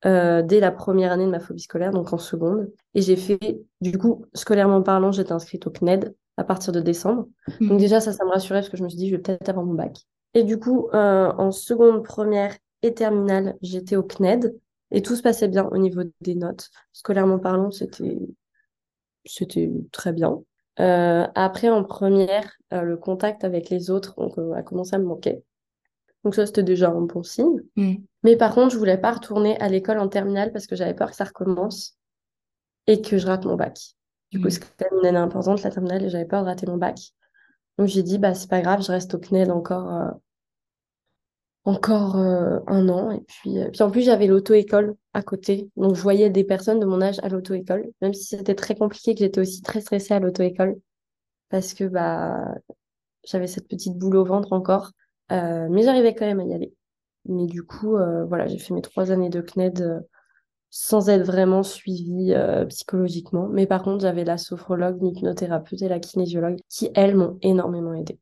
mmh. 0.05 0.09
euh, 0.09 0.43
dès 0.43 0.61
la 0.61 0.71
première 0.71 1.13
année 1.13 1.27
de 1.27 1.31
ma 1.31 1.41
phobie 1.41 1.61
scolaire, 1.61 1.91
donc 1.91 2.13
en 2.15 2.19
seconde. 2.19 2.73
Et 2.95 3.03
j'ai 3.03 3.17
fait, 3.17 3.61
du 3.83 3.99
coup, 3.99 4.25
scolairement 4.33 4.83
parlant, 4.83 5.13
j'étais 5.13 5.33
inscrite 5.33 5.67
au 5.67 5.71
CNED 5.71 6.15
à 6.39 6.45
partir 6.45 6.73
de 6.73 6.81
décembre. 6.81 7.29
Mmh. 7.61 7.69
Donc 7.69 7.79
déjà, 7.79 8.01
ça, 8.01 8.15
ça 8.15 8.25
me 8.25 8.31
rassurait 8.31 8.61
parce 8.61 8.71
que 8.71 8.79
je 8.79 8.85
me 8.85 8.89
suis 8.89 8.99
dit, 8.99 9.11
je 9.11 9.17
vais 9.17 9.23
peut-être 9.23 9.51
avoir 9.51 9.67
mon 9.67 9.75
bac. 9.75 9.99
Et 10.33 10.43
du 10.43 10.59
coup, 10.59 10.89
euh, 10.95 11.33
en 11.37 11.51
seconde, 11.51 12.03
première 12.03 12.57
et 12.83 12.95
terminale, 12.95 13.57
j'étais 13.61 13.97
au 13.97 14.03
CNED. 14.03 14.55
Et 14.91 15.03
tout 15.03 15.17
se 15.17 15.23
passait 15.23 15.49
bien 15.49 15.67
au 15.67 15.77
niveau 15.77 16.03
des 16.21 16.35
notes. 16.35 16.71
Scolairement 16.93 17.39
parlant, 17.39 17.71
c'était 17.71 18.19
c'était 19.25 19.71
très 19.93 20.13
bien. 20.13 20.39
Euh, 20.81 21.27
après, 21.35 21.69
en 21.69 21.85
première, 21.85 22.53
euh, 22.73 22.83
le 22.83 22.97
contact 22.97 23.45
avec 23.45 23.69
les 23.69 23.91
autres 23.91 24.15
euh, 24.39 24.53
a 24.55 24.63
commencé 24.63 24.95
à 24.95 24.99
me 24.99 25.05
manquer. 25.05 25.43
Donc 26.25 26.35
ça, 26.35 26.47
c'était 26.47 26.63
déjà 26.63 26.91
un 26.91 27.03
bon 27.03 27.23
signe. 27.23 27.61
Mm. 27.77 27.97
Mais 28.23 28.37
par 28.37 28.55
contre, 28.55 28.73
je 28.73 28.79
voulais 28.79 28.99
pas 28.99 29.13
retourner 29.13 29.59
à 29.61 29.69
l'école 29.69 29.99
en 29.99 30.09
terminale 30.09 30.53
parce 30.53 30.67
que 30.67 30.77
j'avais 30.77 30.95
peur 30.95 31.11
que 31.11 31.17
ça 31.17 31.25
recommence 31.25 31.99
et 32.87 33.03
que 33.03 33.19
je 33.19 33.27
rate 33.27 33.45
mon 33.45 33.57
bac. 33.57 33.79
Du 34.31 34.41
coup, 34.41 34.49
mm. 34.49 34.83
même 34.83 35.01
une 35.01 35.07
année 35.07 35.19
importante, 35.19 35.63
la 35.63 35.71
terminale, 35.71 36.05
et 36.05 36.11
j'avais 36.11 36.27
peur 36.27 36.43
de 36.43 36.49
rater 36.49 36.67
mon 36.67 36.77
bac. 36.77 36.99
Donc 37.77 37.89
j'ai 37.89 38.03
dit, 38.03 38.19
bah 38.19 38.35
c'est 38.35 38.51
pas 38.51 38.61
grave, 38.61 38.83
je 38.83 38.91
reste 38.91 39.15
au 39.15 39.19
CNED 39.19 39.51
encore 39.51 40.13
encore 41.69 42.17
euh, 42.17 42.61
un 42.67 42.89
an. 42.89 43.11
Et 43.11 43.21
puis, 43.21 43.59
euh, 43.59 43.69
puis 43.71 43.83
en 43.83 43.91
plus, 43.91 44.03
j'avais 44.03 44.27
l'auto-école 44.27 44.97
à 45.13 45.23
côté. 45.23 45.71
Donc, 45.77 45.95
je 45.95 46.01
voyais 46.01 46.31
des 46.31 46.45
personnes 46.45 46.81
de 46.81 46.87
mon 46.87 47.03
âge 47.03 47.19
à 47.23 47.29
l'auto-école, 47.29 47.91
même 48.01 48.15
si 48.15 48.25
c'était 48.25 48.55
très 48.55 48.75
compliqué, 48.75 49.15
que 49.15 49.21
j'étais 49.21 49.41
aussi 49.41 49.61
très 49.61 49.83
stressée 49.83 50.15
à 50.15 50.21
l'auto-école. 50.21 50.77
Parce 51.51 51.75
que 51.75 51.85
bah, 51.85 52.55
j'avais 53.25 53.47
cette 53.47 53.69
petite 53.69 53.99
boule 53.99 54.17
au 54.17 54.25
ventre 54.25 54.53
encore. 54.53 54.93
Euh, 55.31 55.69
mais 55.71 55.83
j'arrivais 55.83 56.15
quand 56.15 56.25
même 56.25 56.41
à 56.41 56.45
y 56.45 56.55
aller. 56.55 56.75
Mais 57.27 57.47
du 57.47 57.63
coup, 57.63 57.97
voilà, 58.29 58.47
j'ai 58.47 58.59
fait 58.59 58.73
mes 58.73 58.81
trois 58.81 59.11
années 59.11 59.29
de 59.29 59.43
CNED 59.43 60.03
sans 60.71 61.11
être 61.11 61.25
vraiment 61.25 61.63
suivie 61.63 62.33
psychologiquement. 62.71 63.49
Mais 63.49 63.67
par 63.67 63.83
contre, 63.83 64.01
j'avais 64.01 64.25
la 64.25 64.39
sophrologue, 64.39 65.03
l'hypnothérapeute 65.03 65.83
et 65.83 65.89
la 65.89 66.01
kinésiologue 66.01 66.57
qui, 66.71 66.91
elles, 66.95 67.17
m'ont 67.17 67.39
énormément 67.43 67.93
aidée. 67.93 68.19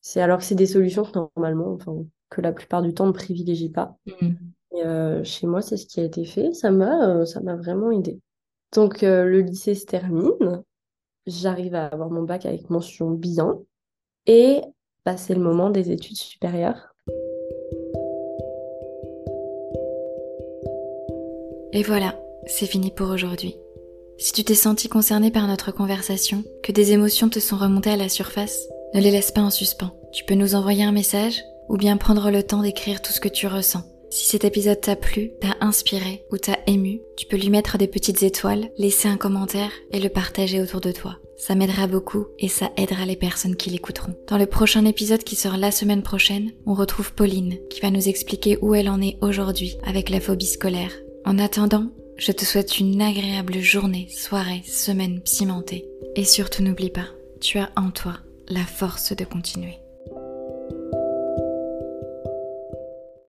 C'est 0.00 0.22
alors 0.22 0.38
que 0.38 0.44
c'est 0.44 0.54
des 0.54 0.66
solutions 0.66 1.02
que 1.04 1.18
normalement, 1.18 1.72
enfin, 1.74 2.04
que 2.34 2.40
la 2.40 2.52
plupart 2.52 2.82
du 2.82 2.92
temps 2.92 3.06
ne 3.06 3.12
privilégie 3.12 3.70
pas. 3.70 3.96
Mm. 4.20 4.30
Euh, 4.84 5.24
chez 5.24 5.46
moi, 5.46 5.62
c'est 5.62 5.76
ce 5.76 5.86
qui 5.86 6.00
a 6.00 6.04
été 6.04 6.24
fait. 6.24 6.52
Ça 6.52 6.70
m'a, 6.70 7.08
euh, 7.08 7.24
ça 7.24 7.40
m'a 7.40 7.56
vraiment 7.56 7.90
aidé. 7.90 8.20
Donc, 8.74 9.02
euh, 9.02 9.24
le 9.24 9.40
lycée 9.40 9.74
se 9.74 9.86
termine. 9.86 10.62
J'arrive 11.26 11.74
à 11.74 11.86
avoir 11.86 12.10
mon 12.10 12.22
bac 12.22 12.44
avec 12.44 12.70
mention 12.70 13.10
bien. 13.10 13.58
Et 14.26 14.60
bah, 15.06 15.16
c'est 15.16 15.34
le 15.34 15.40
moment 15.40 15.70
des 15.70 15.90
études 15.90 16.16
supérieures. 16.16 16.94
Et 21.72 21.82
voilà, 21.82 22.20
c'est 22.46 22.66
fini 22.66 22.90
pour 22.90 23.08
aujourd'hui. 23.10 23.56
Si 24.18 24.32
tu 24.32 24.44
t'es 24.44 24.54
senti 24.54 24.88
concerné 24.88 25.32
par 25.32 25.48
notre 25.48 25.72
conversation, 25.72 26.44
que 26.62 26.70
des 26.70 26.92
émotions 26.92 27.28
te 27.28 27.40
sont 27.40 27.56
remontées 27.56 27.90
à 27.90 27.96
la 27.96 28.08
surface, 28.08 28.68
ne 28.94 29.00
les 29.00 29.10
laisse 29.10 29.32
pas 29.32 29.40
en 29.40 29.50
suspens. 29.50 29.90
Tu 30.12 30.24
peux 30.24 30.34
nous 30.34 30.54
envoyer 30.54 30.84
un 30.84 30.92
message 30.92 31.42
ou 31.68 31.76
bien 31.76 31.96
prendre 31.96 32.30
le 32.30 32.42
temps 32.42 32.62
d'écrire 32.62 33.02
tout 33.02 33.12
ce 33.12 33.20
que 33.20 33.28
tu 33.28 33.46
ressens. 33.46 33.84
Si 34.10 34.28
cet 34.28 34.44
épisode 34.44 34.80
t'a 34.80 34.94
plu, 34.94 35.32
t'a 35.40 35.56
inspiré 35.60 36.24
ou 36.30 36.38
t'a 36.38 36.58
ému, 36.68 37.00
tu 37.16 37.26
peux 37.26 37.36
lui 37.36 37.50
mettre 37.50 37.78
des 37.78 37.88
petites 37.88 38.22
étoiles, 38.22 38.70
laisser 38.78 39.08
un 39.08 39.16
commentaire 39.16 39.72
et 39.90 39.98
le 39.98 40.08
partager 40.08 40.60
autour 40.60 40.80
de 40.80 40.92
toi. 40.92 41.16
Ça 41.36 41.56
m'aidera 41.56 41.88
beaucoup 41.88 42.26
et 42.38 42.46
ça 42.46 42.70
aidera 42.76 43.06
les 43.06 43.16
personnes 43.16 43.56
qui 43.56 43.70
l'écouteront. 43.70 44.14
Dans 44.28 44.38
le 44.38 44.46
prochain 44.46 44.84
épisode 44.84 45.24
qui 45.24 45.34
sort 45.34 45.56
la 45.56 45.72
semaine 45.72 46.02
prochaine, 46.02 46.52
on 46.64 46.74
retrouve 46.74 47.12
Pauline 47.12 47.58
qui 47.68 47.80
va 47.80 47.90
nous 47.90 48.08
expliquer 48.08 48.56
où 48.62 48.74
elle 48.74 48.88
en 48.88 49.02
est 49.02 49.18
aujourd'hui 49.20 49.76
avec 49.84 50.10
la 50.10 50.20
phobie 50.20 50.46
scolaire. 50.46 50.92
En 51.24 51.38
attendant, 51.40 51.88
je 52.16 52.30
te 52.30 52.44
souhaite 52.44 52.78
une 52.78 53.02
agréable 53.02 53.58
journée, 53.58 54.06
soirée, 54.10 54.62
semaine 54.64 55.22
cimentée. 55.24 55.86
Et 56.14 56.24
surtout 56.24 56.62
n'oublie 56.62 56.90
pas, 56.90 57.08
tu 57.40 57.58
as 57.58 57.72
en 57.76 57.90
toi 57.90 58.14
la 58.48 58.64
force 58.64 59.14
de 59.14 59.24
continuer. 59.24 59.80